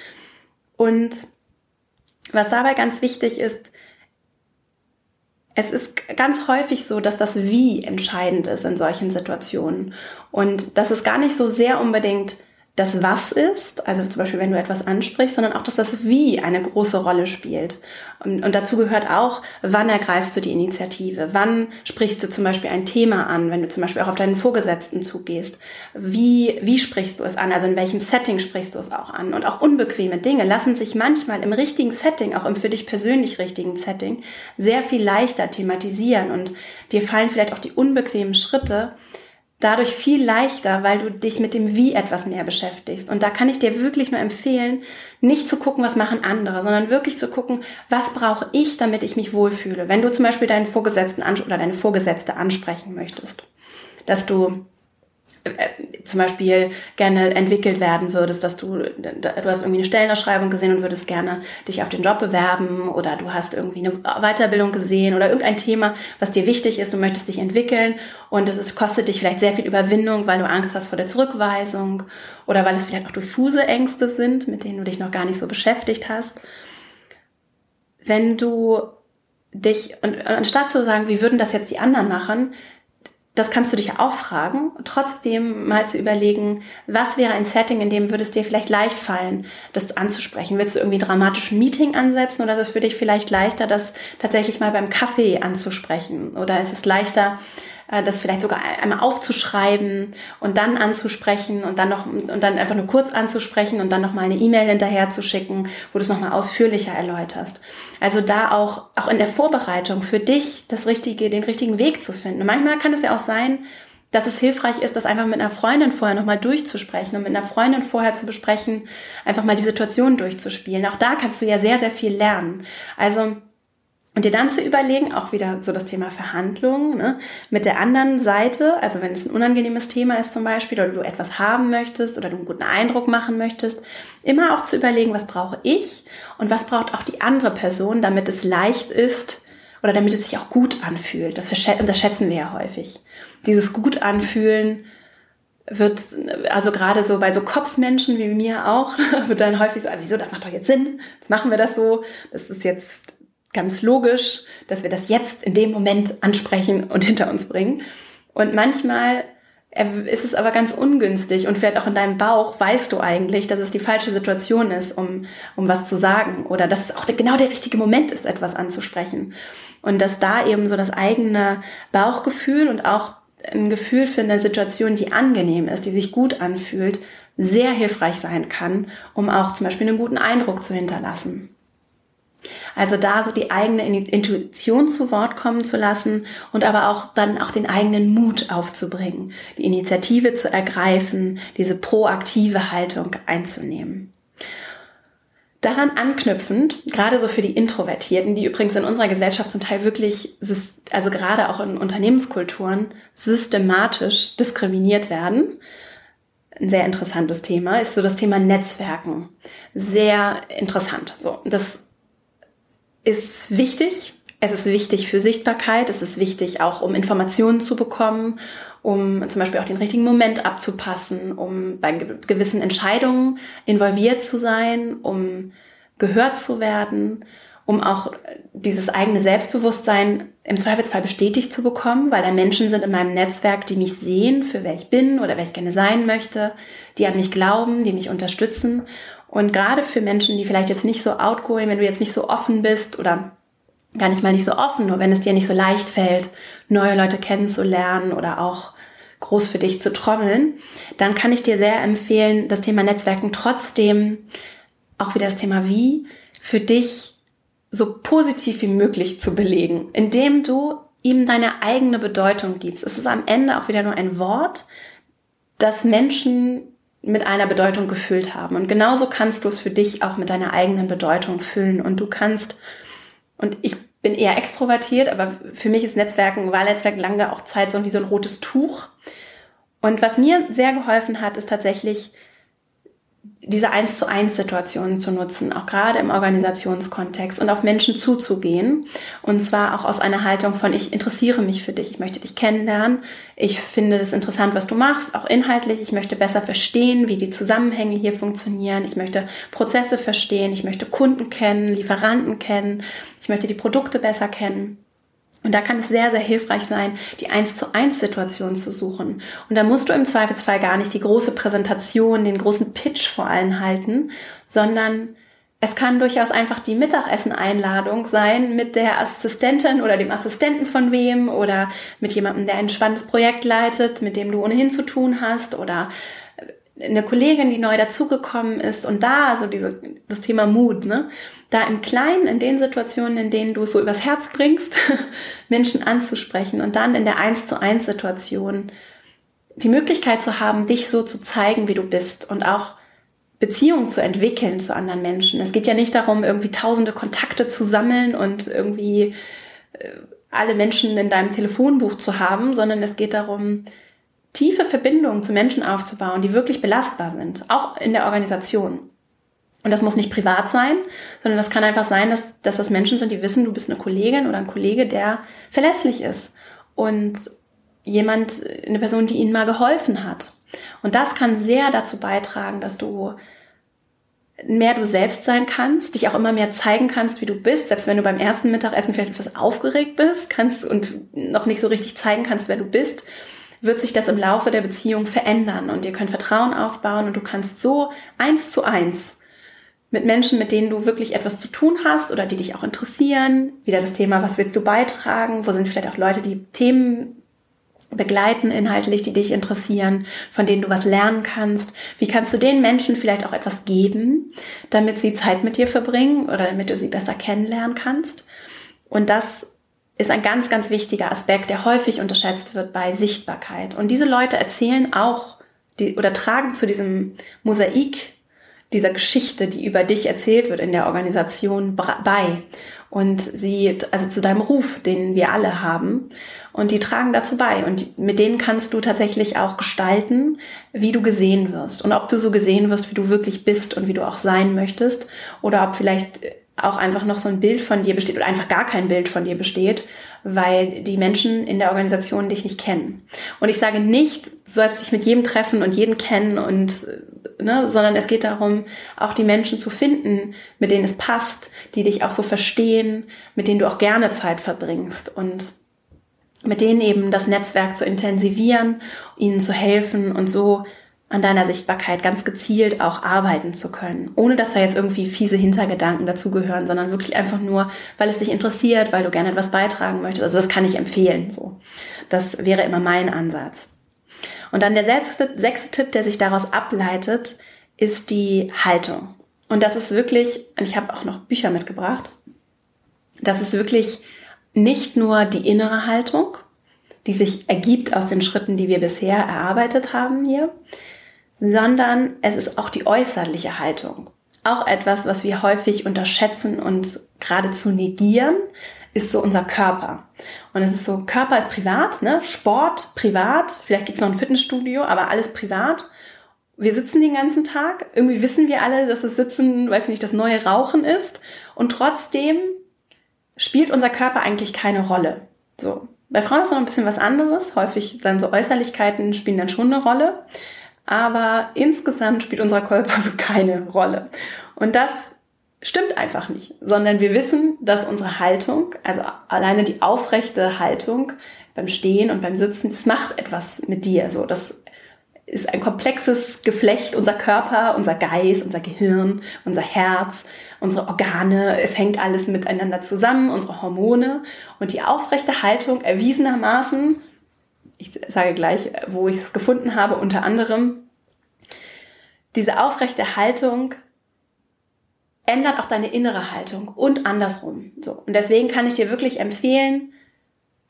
[0.76, 1.28] Und
[2.32, 3.72] was dabei ganz wichtig ist,
[5.54, 9.94] es ist ganz häufig so, dass das Wie entscheidend ist in solchen Situationen.
[10.32, 12.38] Und dass es gar nicht so sehr unbedingt
[12.78, 16.40] das Was ist, also zum Beispiel wenn du etwas ansprichst, sondern auch, dass das Wie
[16.40, 17.78] eine große Rolle spielt.
[18.24, 21.30] Und, und, dazu gehört auch, wann ergreifst du die Initiative?
[21.32, 24.36] Wann sprichst du zum Beispiel ein Thema an, wenn du zum Beispiel auch auf deinen
[24.36, 25.58] Vorgesetzten zugehst?
[25.96, 27.52] Wie, wie sprichst du es an?
[27.52, 29.34] Also in welchem Setting sprichst du es auch an?
[29.34, 33.40] Und auch unbequeme Dinge lassen sich manchmal im richtigen Setting, auch im für dich persönlich
[33.40, 34.22] richtigen Setting,
[34.60, 36.30] sehr viel leichter thematisieren.
[36.30, 36.54] Und
[36.92, 38.94] dir fallen vielleicht auch die unbequemen Schritte,
[39.60, 43.10] dadurch viel leichter, weil du dich mit dem Wie etwas mehr beschäftigst.
[43.10, 44.84] Und da kann ich dir wirklich nur empfehlen,
[45.20, 49.16] nicht zu gucken, was machen andere, sondern wirklich zu gucken, was brauche ich, damit ich
[49.16, 49.90] mich wohlfühle.
[49.90, 53.44] Wenn du zum Beispiel deinen Vorgesetzten oder deine Vorgesetzte ansprechen möchtest,
[54.06, 54.66] dass du
[56.04, 60.82] zum Beispiel gerne entwickelt werden würdest, dass du, du hast irgendwie eine Stellenausschreibung gesehen und
[60.82, 65.28] würdest gerne dich auf den Job bewerben oder du hast irgendwie eine Weiterbildung gesehen oder
[65.28, 67.96] irgendein Thema, was dir wichtig ist, du möchtest dich entwickeln
[68.30, 71.08] und es ist, kostet dich vielleicht sehr viel Überwindung, weil du Angst hast vor der
[71.08, 72.04] Zurückweisung
[72.46, 75.40] oder weil es vielleicht auch diffuse Ängste sind, mit denen du dich noch gar nicht
[75.40, 76.42] so beschäftigt hast.
[78.04, 78.82] Wenn du
[79.54, 82.54] dich, und anstatt zu sagen, wie würden das jetzt die anderen machen,
[83.38, 87.90] das kannst du dich auch fragen, trotzdem mal zu überlegen, was wäre ein Setting, in
[87.90, 90.58] dem würde es dir vielleicht leicht fallen, das anzusprechen?
[90.58, 93.94] Willst du irgendwie ein dramatisches Meeting ansetzen oder ist es für dich vielleicht leichter, das
[94.20, 96.36] tatsächlich mal beim Kaffee anzusprechen?
[96.36, 97.38] Oder ist es leichter,
[97.88, 102.88] das vielleicht sogar einmal aufzuschreiben und dann anzusprechen und dann noch und dann einfach nur
[102.88, 106.20] kurz anzusprechen und dann noch mal eine E-Mail hinterher zu schicken, wo du es noch
[106.20, 107.62] mal ausführlicher erläuterst.
[108.02, 112.12] Also da auch auch in der Vorbereitung für dich das richtige den richtigen Weg zu
[112.12, 112.42] finden.
[112.42, 113.60] Und manchmal kann es ja auch sein,
[114.12, 117.46] dass es hilfreich ist, das einfach mit einer Freundin vorher nochmal durchzusprechen und mit einer
[117.46, 118.88] Freundin vorher zu besprechen,
[119.26, 120.86] einfach mal die Situation durchzuspielen.
[120.86, 122.66] Auch da kannst du ja sehr, sehr viel lernen.
[122.96, 123.38] Also
[124.18, 127.20] und dir dann zu überlegen, auch wieder so das Thema Verhandlungen, ne,
[127.52, 131.02] mit der anderen Seite, also wenn es ein unangenehmes Thema ist zum Beispiel, oder du
[131.02, 133.84] etwas haben möchtest oder du einen guten Eindruck machen möchtest,
[134.24, 136.04] immer auch zu überlegen, was brauche ich
[136.40, 139.44] und was braucht auch die andere Person, damit es leicht ist
[139.84, 141.38] oder damit es sich auch gut anfühlt.
[141.38, 143.00] Das unterschätzen wir ja häufig.
[143.46, 144.86] Dieses gut anfühlen
[145.70, 146.02] wird,
[146.50, 150.18] also gerade so bei so Kopfmenschen wie mir auch, wird dann häufig so, ah, wieso,
[150.18, 153.14] das macht doch jetzt Sinn, jetzt machen wir das so, das ist jetzt
[153.54, 157.82] ganz logisch, dass wir das jetzt in dem Moment ansprechen und hinter uns bringen.
[158.34, 159.24] Und manchmal
[160.06, 163.60] ist es aber ganz ungünstig und vielleicht auch in deinem Bauch weißt du eigentlich, dass
[163.60, 167.38] es die falsche Situation ist, um, um was zu sagen oder dass es auch genau
[167.38, 169.34] der richtige Moment ist, etwas anzusprechen.
[169.82, 173.14] Und dass da eben so das eigene Bauchgefühl und auch
[173.52, 177.00] ein Gefühl für eine Situation, die angenehm ist, die sich gut anfühlt,
[177.38, 181.56] sehr hilfreich sein kann, um auch zum Beispiel einen guten Eindruck zu hinterlassen.
[182.76, 187.38] Also da so die eigene Intuition zu Wort kommen zu lassen und aber auch dann
[187.40, 194.14] auch den eigenen Mut aufzubringen, die Initiative zu ergreifen, diese proaktive Haltung einzunehmen.
[195.62, 200.38] Daran anknüpfend, gerade so für die Introvertierten, die übrigens in unserer Gesellschaft zum Teil wirklich,
[200.92, 205.60] also gerade auch in Unternehmenskulturen, systematisch diskriminiert werden,
[206.60, 209.30] ein sehr interessantes Thema, ist so das Thema Netzwerken.
[209.74, 211.16] Sehr interessant.
[211.20, 211.80] So, das
[213.08, 214.14] ist wichtig.
[214.40, 215.90] Es ist wichtig für Sichtbarkeit.
[215.90, 218.40] Es ist wichtig auch, um Informationen zu bekommen,
[218.82, 224.98] um zum Beispiel auch den richtigen Moment abzupassen, um bei gewissen Entscheidungen involviert zu sein,
[225.02, 225.54] um
[225.98, 227.26] gehört zu werden,
[227.66, 228.12] um auch
[228.54, 233.66] dieses eigene Selbstbewusstsein im Zweifelsfall bestätigt zu bekommen, weil da Menschen sind in meinem Netzwerk,
[233.68, 236.52] die mich sehen, für wer ich bin oder wer ich gerne sein möchte,
[236.98, 238.84] die an mich glauben, die mich unterstützen.
[239.28, 242.30] Und gerade für Menschen, die vielleicht jetzt nicht so outgoing, wenn du jetzt nicht so
[242.30, 243.32] offen bist oder
[243.98, 246.30] gar nicht mal nicht so offen, nur wenn es dir nicht so leicht fällt,
[246.70, 248.74] neue Leute kennenzulernen oder auch
[249.20, 250.54] groß für dich zu trommeln,
[250.98, 254.20] dann kann ich dir sehr empfehlen, das Thema Netzwerken trotzdem,
[254.98, 256.06] auch wieder das Thema wie,
[256.42, 257.16] für dich
[257.72, 262.84] so positiv wie möglich zu belegen, indem du ihm deine eigene Bedeutung gibst.
[262.84, 264.66] Es ist am Ende auch wieder nur ein Wort,
[265.58, 268.56] das Menschen mit einer Bedeutung gefüllt haben.
[268.56, 271.82] Und genauso kannst du es für dich auch mit deiner eigenen Bedeutung füllen.
[271.82, 272.56] Und du kannst,
[273.38, 277.84] und ich bin eher extrovertiert, aber für mich ist Netzwerken, Wahlnetzwerken lange auch Zeit so
[277.86, 278.88] wie so ein rotes Tuch.
[279.82, 282.12] Und was mir sehr geholfen hat, ist tatsächlich
[283.42, 288.86] diese eins zu eins Situation zu nutzen, auch gerade im Organisationskontext und auf Menschen zuzugehen.
[289.22, 292.36] Und zwar auch aus einer Haltung von, ich interessiere mich für dich, ich möchte dich
[292.36, 293.00] kennenlernen,
[293.36, 297.30] ich finde es interessant, was du machst, auch inhaltlich, ich möchte besser verstehen, wie die
[297.30, 302.84] Zusammenhänge hier funktionieren, ich möchte Prozesse verstehen, ich möchte Kunden kennen, Lieferanten kennen,
[303.22, 304.78] ich möchte die Produkte besser kennen.
[305.44, 309.22] Und da kann es sehr, sehr hilfreich sein, die 1 zu 1 Situation zu suchen.
[309.50, 313.28] Und da musst du im Zweifelsfall gar nicht die große Präsentation, den großen Pitch vor
[313.28, 314.12] allen halten,
[314.48, 315.16] sondern
[315.60, 321.30] es kann durchaus einfach die Mittagessen-Einladung sein mit der Assistentin oder dem Assistenten von wem
[321.30, 325.58] oder mit jemandem, der ein spannendes Projekt leitet, mit dem du ohnehin zu tun hast
[325.58, 325.90] oder
[326.82, 331.10] eine Kollegin, die neu dazugekommen ist und da, also diese, das Thema Mut, ne,
[331.50, 334.78] da im Kleinen, in den Situationen, in denen du es so übers Herz bringst,
[335.50, 338.72] Menschen anzusprechen und dann in der Eins zu eins Situation
[339.56, 342.76] die Möglichkeit zu haben, dich so zu zeigen, wie du bist und auch
[343.40, 345.42] Beziehungen zu entwickeln zu anderen Menschen.
[345.42, 349.16] Es geht ja nicht darum, irgendwie tausende Kontakte zu sammeln und irgendwie
[349.74, 349.90] äh,
[350.30, 353.66] alle Menschen in deinem Telefonbuch zu haben, sondern es geht darum,
[354.34, 358.90] tiefe Verbindungen zu Menschen aufzubauen, die wirklich belastbar sind, auch in der Organisation.
[359.64, 360.78] Und das muss nicht privat sein,
[361.22, 363.80] sondern das kann einfach sein, dass, dass das Menschen sind, die wissen, du bist eine
[363.80, 365.20] Kollegin oder ein Kollege, der
[365.52, 366.34] verlässlich ist
[366.76, 367.32] und
[367.84, 370.34] jemand, eine Person, die ihnen mal geholfen hat.
[370.84, 373.16] Und das kann sehr dazu beitragen, dass du
[374.46, 377.88] mehr du selbst sein kannst, dich auch immer mehr zeigen kannst, wie du bist, selbst
[377.88, 381.98] wenn du beim ersten Mittagessen vielleicht etwas aufgeregt bist, kannst und noch nicht so richtig
[381.98, 383.04] zeigen kannst, wer du bist,
[383.62, 387.22] wird sich das im Laufe der Beziehung verändern und ihr könnt Vertrauen aufbauen und du
[387.22, 389.18] kannst so eins zu eins
[389.90, 393.54] mit Menschen, mit denen du wirklich etwas zu tun hast oder die dich auch interessieren,
[393.64, 397.18] wieder das Thema, was willst du beitragen, wo sind vielleicht auch Leute, die Themen
[397.90, 401.72] begleiten inhaltlich, die dich interessieren, von denen du was lernen kannst?
[402.00, 404.34] Wie kannst du den Menschen vielleicht auch etwas geben,
[404.70, 408.26] damit sie Zeit mit dir verbringen oder damit du sie besser kennenlernen kannst?
[408.90, 409.48] Und das
[409.98, 413.76] ist ein ganz, ganz wichtiger Aspekt, der häufig unterschätzt wird bei Sichtbarkeit.
[413.76, 415.38] Und diese Leute erzählen auch
[415.80, 418.14] die, oder tragen zu diesem Mosaik
[418.74, 422.44] dieser Geschichte, die über dich erzählt wird in der Organisation bei.
[422.90, 426.10] Und sie, also zu deinem Ruf, den wir alle haben.
[426.54, 427.66] Und die tragen dazu bei.
[427.66, 430.40] Und mit denen kannst du tatsächlich auch gestalten,
[430.74, 431.84] wie du gesehen wirst.
[431.84, 434.54] Und ob du so gesehen wirst, wie du wirklich bist und wie du auch sein
[434.54, 435.10] möchtest.
[435.42, 436.20] Oder ob vielleicht
[436.58, 439.24] auch einfach noch so ein Bild von dir besteht oder einfach gar kein Bild von
[439.24, 439.84] dir besteht,
[440.24, 443.08] weil die Menschen in der Organisation dich nicht kennen.
[443.40, 446.88] Und ich sage nicht, du sollst dich mit jedem treffen und jeden kennen und,
[447.40, 448.66] ne, sondern es geht darum,
[448.98, 453.48] auch die Menschen zu finden, mit denen es passt, die dich auch so verstehen, mit
[453.48, 455.50] denen du auch gerne Zeit verbringst und
[456.44, 458.82] mit denen eben das Netzwerk zu intensivieren,
[459.18, 460.66] ihnen zu helfen und so
[461.10, 465.38] an deiner Sichtbarkeit ganz gezielt auch arbeiten zu können, ohne dass da jetzt irgendwie fiese
[465.38, 470.02] Hintergedanken dazugehören, sondern wirklich einfach nur, weil es dich interessiert, weil du gerne etwas beitragen
[470.02, 470.24] möchtest.
[470.24, 471.32] Also das kann ich empfehlen.
[471.32, 471.60] So,
[472.10, 473.70] das wäre immer mein Ansatz.
[474.52, 477.38] Und dann der sechste, sechste Tipp, der sich daraus ableitet,
[477.78, 479.16] ist die Haltung.
[479.48, 482.12] Und das ist wirklich, und ich habe auch noch Bücher mitgebracht,
[483.22, 484.00] das ist wirklich
[484.54, 486.38] nicht nur die innere Haltung,
[487.06, 490.50] die sich ergibt aus den Schritten, die wir bisher erarbeitet haben hier,
[491.40, 494.10] sondern es ist auch die äußerliche Haltung.
[494.44, 498.36] Auch etwas, was wir häufig unterschätzen und geradezu negieren,
[498.94, 500.08] ist so unser Körper.
[500.54, 502.22] Und es ist so, Körper ist privat, ne?
[502.24, 505.90] Sport privat, vielleicht gibt es noch ein Fitnessstudio, aber alles privat.
[506.56, 507.86] Wir sitzen den ganzen Tag.
[507.94, 511.20] Irgendwie wissen wir alle, dass das Sitzen, weiß ich nicht, das neue Rauchen ist.
[511.54, 512.38] Und trotzdem
[513.36, 515.28] spielt unser Körper eigentlich keine Rolle.
[515.62, 515.88] So.
[516.10, 517.56] Bei Frauen ist noch ein bisschen was anderes.
[517.56, 520.26] Häufig dann so Äußerlichkeiten spielen dann schon eine Rolle
[520.88, 524.10] aber insgesamt spielt unser Körper so keine Rolle.
[524.56, 524.92] Und das
[525.62, 531.12] stimmt einfach nicht, sondern wir wissen, dass unsere Haltung, also alleine die aufrechte Haltung
[531.54, 534.10] beim Stehen und beim Sitzen, das macht etwas mit dir.
[534.12, 534.56] So, das
[535.26, 540.24] ist ein komplexes Geflecht, unser Körper, unser Geist, unser Gehirn, unser Herz,
[540.62, 544.24] unsere Organe, es hängt alles miteinander zusammen, unsere Hormone
[544.62, 547.02] und die aufrechte Haltung erwiesenermaßen
[547.78, 550.90] ich sage gleich, wo ich es gefunden habe, unter anderem,
[552.36, 553.76] diese aufrechte Haltung
[555.26, 557.74] ändert auch deine innere Haltung und andersrum.
[557.82, 558.04] So.
[558.06, 559.94] Und deswegen kann ich dir wirklich empfehlen,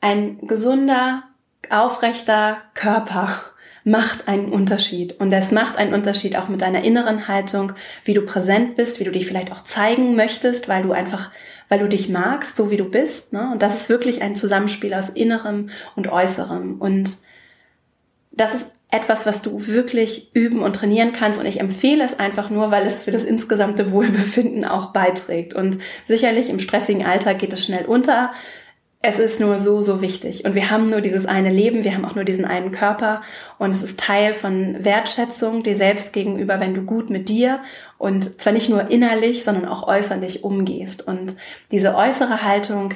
[0.00, 1.24] ein gesunder,
[1.70, 3.40] aufrechter Körper
[3.84, 5.18] macht einen Unterschied.
[5.18, 7.72] Und es macht einen Unterschied auch mit deiner inneren Haltung,
[8.04, 11.30] wie du präsent bist, wie du dich vielleicht auch zeigen möchtest, weil du einfach
[11.68, 13.32] weil du dich magst, so wie du bist.
[13.32, 13.50] Ne?
[13.52, 16.80] Und das ist wirklich ein Zusammenspiel aus Innerem und Äußerem.
[16.80, 17.18] Und
[18.32, 21.38] das ist etwas, was du wirklich üben und trainieren kannst.
[21.38, 25.54] Und ich empfehle es einfach nur, weil es für das insgesamte Wohlbefinden auch beiträgt.
[25.54, 28.32] Und sicherlich im stressigen Alltag geht es schnell unter
[29.00, 30.44] es ist nur so, so wichtig.
[30.44, 33.22] Und wir haben nur dieses eine Leben, wir haben auch nur diesen einen Körper.
[33.58, 37.60] Und es ist Teil von Wertschätzung dir selbst gegenüber, wenn du gut mit dir
[37.98, 41.06] und zwar nicht nur innerlich, sondern auch äußerlich umgehst.
[41.06, 41.36] Und
[41.70, 42.94] diese äußere Haltung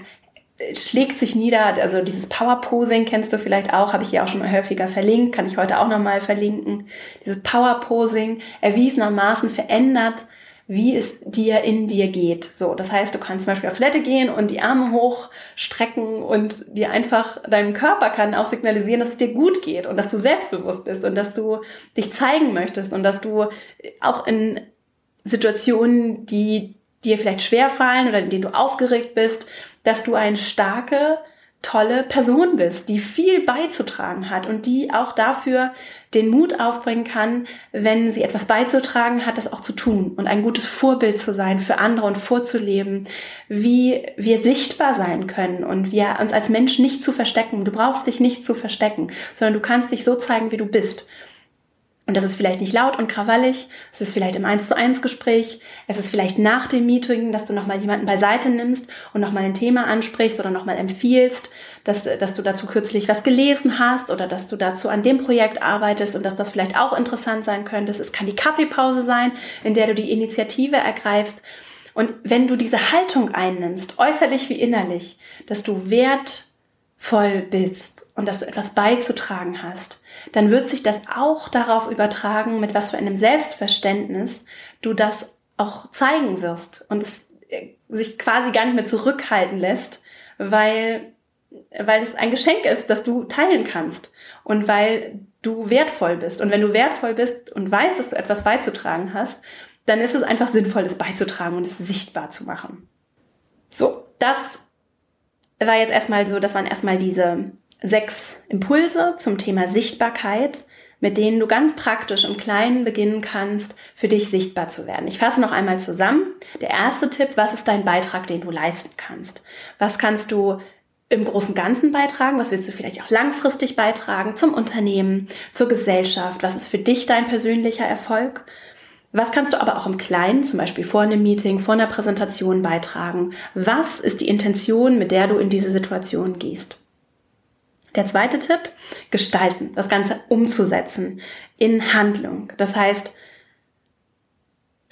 [0.74, 4.28] schlägt sich nieder, also dieses Power Posing kennst du vielleicht auch, habe ich hier auch
[4.28, 6.88] schon mal häufiger verlinkt, kann ich heute auch nochmal verlinken.
[7.24, 10.24] Dieses Power Posing erwiesenermaßen verändert
[10.66, 12.50] wie es dir in dir geht.
[12.54, 16.64] So, das heißt, du kannst zum Beispiel auf Toilette gehen und die Arme hochstrecken und
[16.68, 20.18] dir einfach, deinem Körper kann auch signalisieren, dass es dir gut geht und dass du
[20.18, 21.60] selbstbewusst bist und dass du
[21.96, 23.46] dich zeigen möchtest und dass du
[24.00, 24.60] auch in
[25.24, 29.46] Situationen, die dir vielleicht schwer fallen oder in denen du aufgeregt bist,
[29.82, 31.18] dass du eine starke
[31.62, 35.72] tolle Person bist, die viel beizutragen hat und die auch dafür
[36.12, 40.42] den Mut aufbringen kann, wenn sie etwas beizutragen hat, das auch zu tun und ein
[40.42, 43.06] gutes Vorbild zu sein für andere und vorzuleben,
[43.48, 47.64] wie wir sichtbar sein können und wir uns als Mensch nicht zu verstecken.
[47.64, 51.08] Du brauchst dich nicht zu verstecken, sondern du kannst dich so zeigen, wie du bist.
[52.12, 55.00] Und das ist vielleicht nicht laut und krawallig, es ist vielleicht im 1 zu 1
[55.00, 59.44] Gespräch, es ist vielleicht nach dem Meeting, dass du nochmal jemanden beiseite nimmst und nochmal
[59.44, 61.48] ein Thema ansprichst oder nochmal empfiehlst,
[61.84, 65.62] dass, dass du dazu kürzlich was gelesen hast oder dass du dazu an dem Projekt
[65.62, 67.90] arbeitest und dass das vielleicht auch interessant sein könnte.
[67.92, 69.32] Es kann die Kaffeepause sein,
[69.64, 71.40] in der du die Initiative ergreifst.
[71.94, 78.40] Und wenn du diese Haltung einnimmst, äußerlich wie innerlich, dass du wertvoll bist und dass
[78.40, 83.16] du etwas beizutragen hast, dann wird sich das auch darauf übertragen, mit was für einem
[83.16, 84.44] Selbstverständnis
[84.80, 90.02] du das auch zeigen wirst und es äh, sich quasi gar nicht mehr zurückhalten lässt,
[90.38, 91.12] weil,
[91.78, 94.12] weil es ein Geschenk ist, das du teilen kannst
[94.44, 96.40] und weil du wertvoll bist.
[96.40, 99.40] Und wenn du wertvoll bist und weißt, dass du etwas beizutragen hast,
[99.84, 102.88] dann ist es einfach sinnvoll, es beizutragen und es sichtbar zu machen.
[103.68, 104.36] So, das
[105.58, 107.50] war jetzt erstmal so, das waren erstmal diese
[107.82, 110.64] sechs Impulse zum Thema Sichtbarkeit,
[111.00, 115.08] mit denen du ganz praktisch im Kleinen beginnen kannst, für dich sichtbar zu werden.
[115.08, 116.22] Ich fasse noch einmal zusammen.
[116.60, 119.42] Der erste Tipp, was ist dein Beitrag, den du leisten kannst?
[119.78, 120.60] Was kannst du
[121.08, 122.38] im großen Ganzen beitragen?
[122.38, 126.42] Was willst du vielleicht auch langfristig beitragen zum Unternehmen, zur Gesellschaft?
[126.42, 128.44] Was ist für dich dein persönlicher Erfolg?
[129.10, 132.62] Was kannst du aber auch im Kleinen, zum Beispiel vor einem Meeting, vor einer Präsentation
[132.62, 133.32] beitragen?
[133.54, 136.78] Was ist die Intention, mit der du in diese Situation gehst?
[137.94, 138.70] Der zweite Tipp,
[139.10, 141.20] gestalten, das Ganze umzusetzen
[141.58, 142.52] in Handlung.
[142.56, 143.12] Das heißt,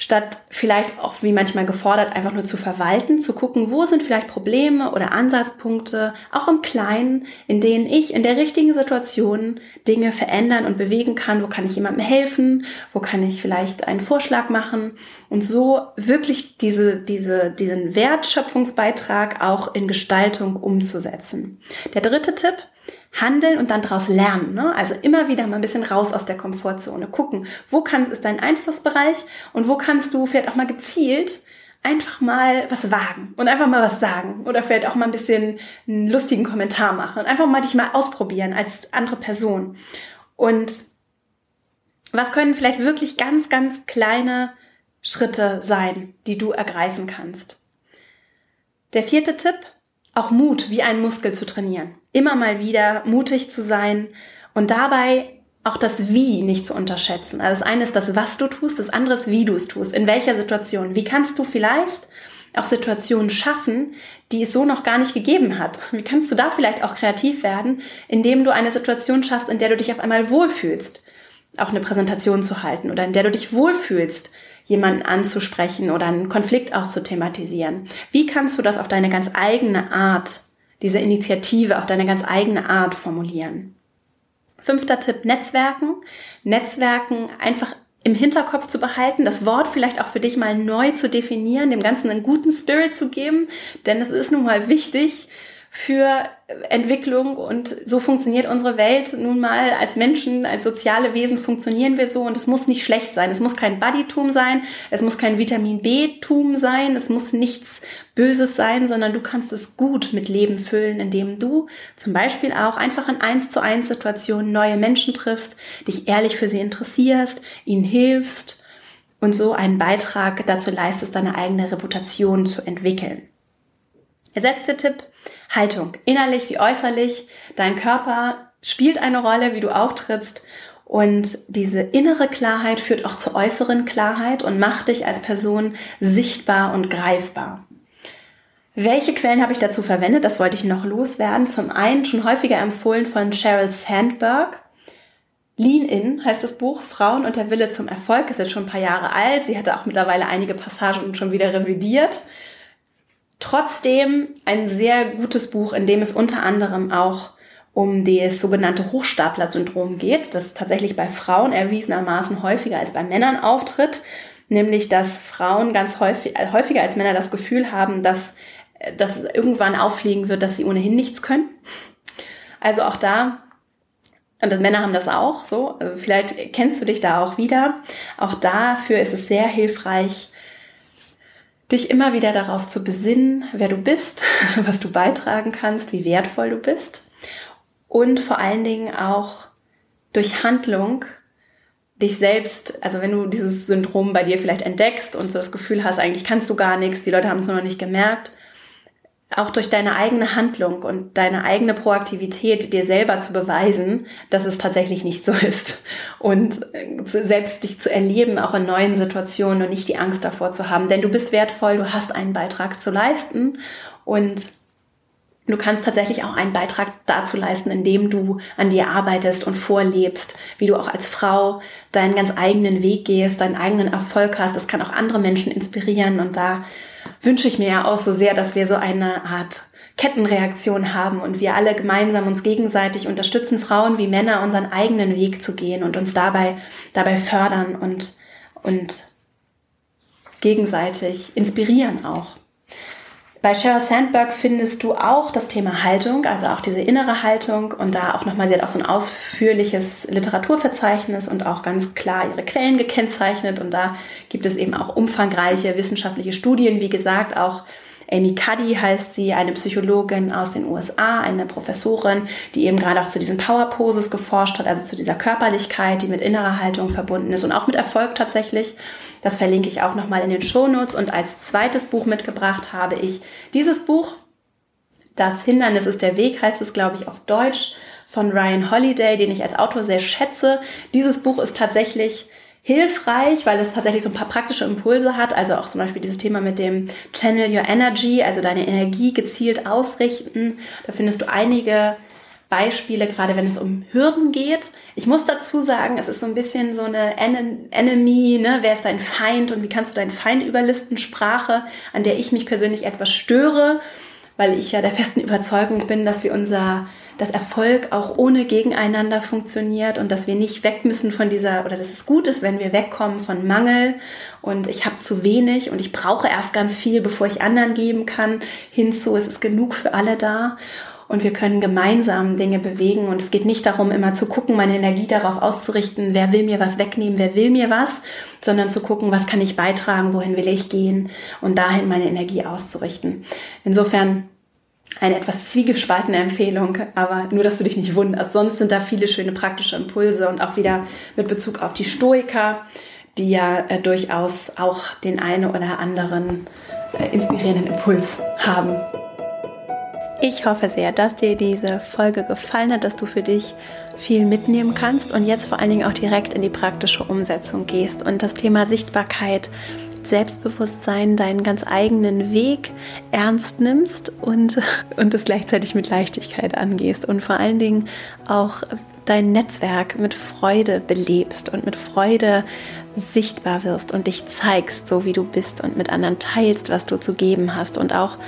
[0.00, 4.28] statt vielleicht auch wie manchmal gefordert, einfach nur zu verwalten, zu gucken, wo sind vielleicht
[4.28, 10.64] Probleme oder Ansatzpunkte, auch im Kleinen, in denen ich in der richtigen Situation Dinge verändern
[10.64, 14.92] und bewegen kann, wo kann ich jemandem helfen, wo kann ich vielleicht einen Vorschlag machen
[15.28, 21.60] und so wirklich diese, diese, diesen Wertschöpfungsbeitrag auch in Gestaltung umzusetzen.
[21.92, 22.54] Der dritte Tipp,
[23.12, 24.54] handeln und dann daraus lernen.
[24.54, 24.74] Ne?
[24.74, 27.08] Also immer wieder mal ein bisschen raus aus der Komfortzone.
[27.08, 31.40] Gucken, wo kann, ist dein Einflussbereich und wo kannst du vielleicht auch mal gezielt
[31.82, 35.58] einfach mal was wagen und einfach mal was sagen oder vielleicht auch mal ein bisschen
[35.88, 39.76] einen lustigen Kommentar machen und einfach mal dich mal ausprobieren als andere Person.
[40.36, 40.72] Und
[42.12, 44.52] was können vielleicht wirklich ganz, ganz kleine
[45.00, 47.56] Schritte sein, die du ergreifen kannst?
[48.92, 49.54] Der vierte Tipp,
[50.14, 51.94] auch Mut wie einen Muskel zu trainieren.
[52.12, 54.08] Immer mal wieder mutig zu sein
[54.54, 55.30] und dabei
[55.62, 57.40] auch das Wie nicht zu unterschätzen.
[57.40, 59.92] Also das eine ist das, was du tust, das andere ist, wie du es tust,
[59.92, 60.94] in welcher Situation.
[60.94, 62.08] Wie kannst du vielleicht
[62.54, 63.94] auch Situationen schaffen,
[64.32, 65.80] die es so noch gar nicht gegeben hat?
[65.92, 69.68] Wie kannst du da vielleicht auch kreativ werden, indem du eine Situation schaffst, in der
[69.68, 71.02] du dich auf einmal wohlfühlst,
[71.58, 74.30] auch eine Präsentation zu halten oder in der du dich wohlfühlst,
[74.64, 77.88] jemanden anzusprechen oder einen Konflikt auch zu thematisieren.
[78.12, 80.42] Wie kannst du das auf deine ganz eigene Art,
[80.82, 83.74] diese Initiative auf deine ganz eigene Art formulieren?
[84.58, 85.96] Fünfter Tipp, Netzwerken.
[86.44, 91.08] Netzwerken einfach im Hinterkopf zu behalten, das Wort vielleicht auch für dich mal neu zu
[91.08, 93.48] definieren, dem Ganzen einen guten Spirit zu geben,
[93.84, 95.28] denn es ist nun mal wichtig,
[95.72, 96.24] für
[96.68, 102.08] Entwicklung und so funktioniert unsere Welt nun mal als Menschen, als soziale Wesen funktionieren wir
[102.08, 103.30] so und es muss nicht schlecht sein.
[103.30, 107.80] Es muss kein Buddytum sein, es muss kein Vitamin B-Tum sein, es muss nichts
[108.16, 112.76] Böses sein, sondern du kannst es gut mit Leben füllen, indem du zum Beispiel auch
[112.76, 115.56] einfach in eins zu eins Situationen neue Menschen triffst,
[115.86, 118.64] dich ehrlich für sie interessierst, ihnen hilfst
[119.20, 123.28] und so einen Beitrag dazu leistest, deine eigene Reputation zu entwickeln.
[124.34, 125.04] Der letzte Tipp,
[125.50, 125.92] Haltung.
[126.04, 127.28] Innerlich wie äußerlich.
[127.56, 130.42] Dein Körper spielt eine Rolle, wie du auftrittst.
[130.84, 136.74] Und diese innere Klarheit führt auch zur äußeren Klarheit und macht dich als Person sichtbar
[136.74, 137.64] und greifbar.
[138.74, 140.24] Welche Quellen habe ich dazu verwendet?
[140.24, 141.46] Das wollte ich noch loswerden.
[141.46, 144.60] Zum einen schon häufiger empfohlen von Sheryl Sandberg.
[145.56, 148.70] Lean In heißt das Buch, Frauen und der Wille zum Erfolg, ist jetzt schon ein
[148.70, 149.44] paar Jahre alt.
[149.44, 152.22] Sie hatte auch mittlerweile einige Passagen schon wieder revidiert.
[153.40, 157.30] Trotzdem ein sehr gutes Buch, in dem es unter anderem auch
[157.72, 164.02] um das sogenannte Hochstapler-Syndrom geht, das tatsächlich bei Frauen erwiesenermaßen häufiger als bei Männern auftritt,
[164.48, 168.34] nämlich dass Frauen ganz häufig, äh, häufiger als Männer das Gefühl haben, dass,
[168.78, 171.48] äh, dass es irgendwann auffliegen wird, dass sie ohnehin nichts können.
[172.60, 173.38] Also auch da,
[174.42, 177.74] und Männer haben das auch so, also vielleicht kennst du dich da auch wieder.
[178.16, 180.29] Auch dafür ist es sehr hilfreich,
[181.70, 184.24] dich immer wieder darauf zu besinnen, wer du bist,
[184.56, 187.02] was du beitragen kannst, wie wertvoll du bist
[187.88, 189.48] und vor allen Dingen auch
[190.12, 191.04] durch Handlung
[191.96, 195.84] dich selbst, also wenn du dieses Syndrom bei dir vielleicht entdeckst und so das Gefühl
[195.84, 198.32] hast, eigentlich kannst du gar nichts, die Leute haben es nur noch nicht gemerkt,
[199.36, 204.58] auch durch deine eigene Handlung und deine eigene Proaktivität dir selber zu beweisen, dass es
[204.58, 205.84] tatsächlich nicht so ist.
[206.18, 210.50] Und äh, selbst dich zu erleben, auch in neuen Situationen und nicht die Angst davor
[210.52, 210.88] zu haben.
[210.88, 213.58] Denn du bist wertvoll, du hast einen Beitrag zu leisten
[214.04, 214.52] und
[215.46, 220.36] du kannst tatsächlich auch einen Beitrag dazu leisten, indem du an dir arbeitest und vorlebst,
[220.58, 221.60] wie du auch als Frau
[221.92, 224.56] deinen ganz eigenen Weg gehst, deinen eigenen Erfolg hast.
[224.56, 226.64] Das kann auch andere Menschen inspirieren und da
[227.20, 229.62] wünsche ich mir ja auch so sehr, dass wir so eine Art
[229.96, 235.42] Kettenreaktion haben und wir alle gemeinsam uns gegenseitig unterstützen, Frauen wie Männer, unseren eigenen Weg
[235.42, 236.56] zu gehen und uns dabei,
[236.94, 238.16] dabei fördern und,
[238.62, 239.08] und
[240.40, 242.39] gegenseitig inspirieren auch.
[243.42, 247.94] Bei Sheryl Sandberg findest du auch das Thema Haltung, also auch diese innere Haltung und
[247.94, 252.44] da auch nochmal, sie hat auch so ein ausführliches Literaturverzeichnis und auch ganz klar ihre
[252.44, 253.96] Quellen gekennzeichnet und da
[254.28, 257.62] gibt es eben auch umfangreiche wissenschaftliche Studien, wie gesagt, auch
[258.12, 263.08] Amy Cuddy heißt sie, eine Psychologin aus den USA, eine Professorin, die eben gerade auch
[263.08, 267.32] zu diesen Power Poses geforscht hat, also zu dieser Körperlichkeit, die mit innerer Haltung verbunden
[267.32, 268.74] ist und auch mit Erfolg tatsächlich.
[269.22, 270.94] Das verlinke ich auch nochmal in den Shownotes.
[270.94, 273.20] Und als zweites Buch mitgebracht habe ich
[273.54, 274.14] dieses Buch.
[275.14, 277.74] Das Hindernis ist der Weg, heißt es, glaube ich, auf Deutsch
[278.08, 280.60] von Ryan Holiday, den ich als Autor sehr schätze.
[280.94, 282.28] Dieses Buch ist tatsächlich
[282.62, 285.34] hilfreich, weil es tatsächlich so ein paar praktische Impulse hat.
[285.34, 289.66] Also auch zum Beispiel dieses Thema mit dem Channel Your Energy, also deine Energie gezielt
[289.66, 290.58] ausrichten.
[290.86, 291.96] Da findest du einige
[292.50, 294.70] Beispiele, gerade wenn es um Hürden geht.
[294.96, 298.58] Ich muss dazu sagen, es ist so ein bisschen so eine Enemy, ne?
[298.60, 300.96] wer ist dein Feind und wie kannst du deinen Feind überlisten?
[300.96, 303.80] Sprache, an der ich mich persönlich etwas störe,
[304.40, 306.86] weil ich ja der festen Überzeugung bin, dass wir unser
[307.18, 311.76] dass Erfolg auch ohne Gegeneinander funktioniert und dass wir nicht weg müssen von dieser, oder
[311.76, 313.96] dass es gut ist, wenn wir wegkommen von Mangel
[314.40, 318.06] und ich habe zu wenig und ich brauche erst ganz viel, bevor ich anderen geben
[318.06, 320.56] kann, hinzu, es ist genug für alle da
[321.10, 324.76] und wir können gemeinsam Dinge bewegen und es geht nicht darum, immer zu gucken, meine
[324.76, 328.00] Energie darauf auszurichten, wer will mir was wegnehmen, wer will mir was,
[328.40, 331.10] sondern zu gucken, was kann ich beitragen, wohin will ich gehen
[331.42, 333.26] und dahin meine Energie auszurichten.
[333.64, 334.29] Insofern
[334.98, 338.32] eine etwas zwiegespaltene Empfehlung, aber nur, dass du dich nicht wunderst.
[338.32, 340.86] Sonst sind da viele schöne praktische Impulse und auch wieder
[341.16, 342.62] mit Bezug auf die Stoiker,
[343.16, 346.46] die ja äh, durchaus auch den einen oder anderen
[346.98, 348.76] äh, inspirierenden Impuls haben.
[350.22, 353.54] Ich hoffe sehr, dass dir diese Folge gefallen hat, dass du für dich
[353.96, 358.02] viel mitnehmen kannst und jetzt vor allen Dingen auch direkt in die praktische Umsetzung gehst
[358.02, 359.48] und das Thema Sichtbarkeit
[360.06, 362.72] Selbstbewusstsein, deinen ganz eigenen Weg
[363.10, 364.60] ernst nimmst und,
[364.96, 367.88] und es gleichzeitig mit Leichtigkeit angehst und vor allen Dingen
[368.26, 368.62] auch
[369.04, 372.44] dein Netzwerk mit Freude belebst und mit Freude
[372.96, 376.96] sichtbar wirst und dich zeigst, so wie du bist und mit anderen teilst, was du
[376.96, 378.18] zu geben hast und auch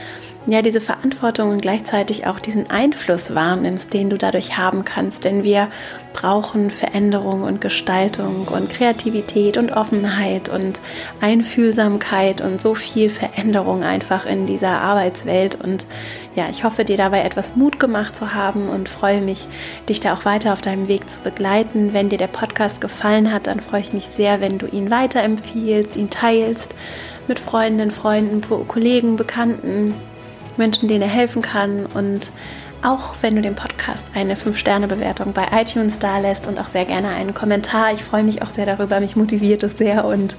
[0.46, 5.24] ja, diese Verantwortung und gleichzeitig auch diesen Einfluss wahrnimmst, den du dadurch haben kannst.
[5.24, 5.68] Denn wir
[6.12, 10.80] brauchen Veränderung und Gestaltung und Kreativität und Offenheit und
[11.20, 15.54] Einfühlsamkeit und so viel Veränderung einfach in dieser Arbeitswelt.
[15.54, 15.86] Und
[16.34, 19.46] ja, ich hoffe, dir dabei etwas Mut gemacht zu haben und freue mich,
[19.88, 21.92] dich da auch weiter auf deinem Weg zu begleiten.
[21.92, 25.96] Wenn dir der Podcast gefallen hat, dann freue ich mich sehr, wenn du ihn weiterempfiehlst,
[25.96, 26.74] ihn teilst
[27.28, 29.94] mit Freundinnen, Freunden, Kollegen, Bekannten
[30.58, 31.86] Menschen, denen er helfen kann.
[31.86, 32.30] Und
[32.82, 37.08] auch wenn du dem Podcast eine 5-Sterne-Bewertung bei iTunes da lässt und auch sehr gerne
[37.10, 37.92] einen Kommentar.
[37.92, 40.36] Ich freue mich auch sehr darüber, mich motiviert es sehr und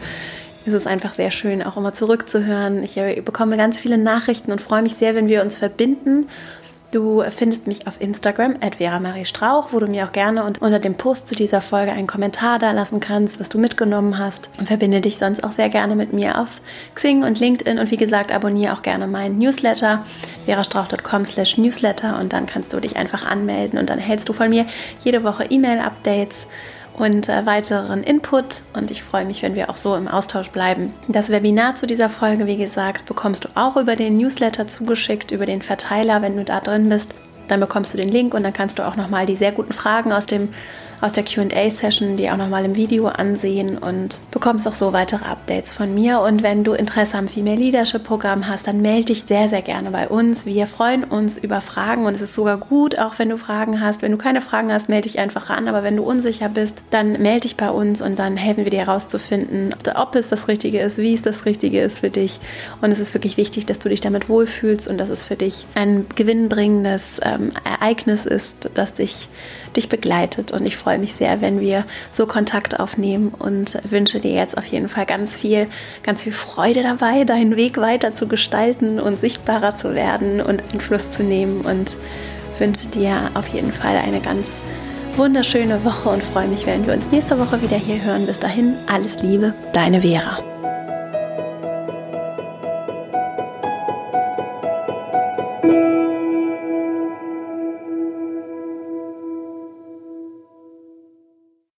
[0.66, 2.84] es ist einfach sehr schön, auch immer zurückzuhören.
[2.84, 2.96] Ich
[3.26, 6.28] bekomme ganz viele Nachrichten und freue mich sehr, wenn wir uns verbinden
[6.94, 8.76] Du findest mich auf Instagram, at
[9.26, 12.72] Strauch, wo du mir auch gerne unter dem Post zu dieser Folge einen Kommentar da
[12.72, 14.52] lassen kannst, was du mitgenommen hast.
[14.60, 16.62] Und verbinde dich sonst auch sehr gerne mit mir auf
[16.94, 17.80] Xing und LinkedIn.
[17.80, 20.06] Und wie gesagt, abonniere auch gerne meinen Newsletter,
[20.46, 22.20] verastrauch.com slash newsletter.
[22.20, 24.68] Und dann kannst du dich einfach anmelden und dann erhältst du von mir
[25.04, 26.46] jede Woche E-Mail-Updates
[26.94, 28.62] und äh, weiteren Input.
[28.74, 30.94] Und ich freue mich, wenn wir auch so im Austausch bleiben.
[31.08, 35.46] Das Webinar zu dieser Folge, wie gesagt, bekommst du auch über den Newsletter zugeschickt, über
[35.46, 37.14] den Verteiler, wenn du da drin bist.
[37.48, 40.14] Dann bekommst du den Link und dann kannst du auch nochmal die sehr guten Fragen
[40.14, 40.50] aus dem
[41.04, 45.74] aus der QA-Session, die auch nochmal im Video ansehen und bekommst auch so weitere Updates
[45.74, 46.22] von mir.
[46.22, 49.92] Und wenn du Interesse am Female Leadership Programm hast, dann melde dich sehr, sehr gerne
[49.92, 50.46] bei uns.
[50.46, 54.02] Wir freuen uns über Fragen und es ist sogar gut, auch wenn du Fragen hast.
[54.02, 55.68] Wenn du keine Fragen hast, melde dich einfach an.
[55.68, 58.86] Aber wenn du unsicher bist, dann melde dich bei uns und dann helfen wir dir
[58.86, 62.40] herauszufinden, ob es das Richtige ist, wie es das Richtige ist für dich.
[62.82, 65.66] Und es ist wirklich wichtig, dass du dich damit wohlfühlst und dass es für dich
[65.76, 69.28] ein gewinnbringendes ähm, Ereignis ist, das dich,
[69.74, 70.52] dich begleitet.
[70.52, 74.66] Und ich freue mich sehr, wenn wir so Kontakt aufnehmen und wünsche dir jetzt auf
[74.66, 75.68] jeden Fall ganz viel,
[76.04, 81.12] ganz viel Freude dabei, deinen Weg weiter zu gestalten und sichtbarer zu werden und Einfluss
[81.12, 81.62] zu nehmen.
[81.62, 81.96] Und
[82.60, 84.48] wünsche dir auf jeden Fall eine ganz
[85.16, 88.26] wunderschöne Woche und freue mich, wenn wir uns nächste Woche wieder hier hören.
[88.26, 90.44] Bis dahin, alles Liebe, deine Vera.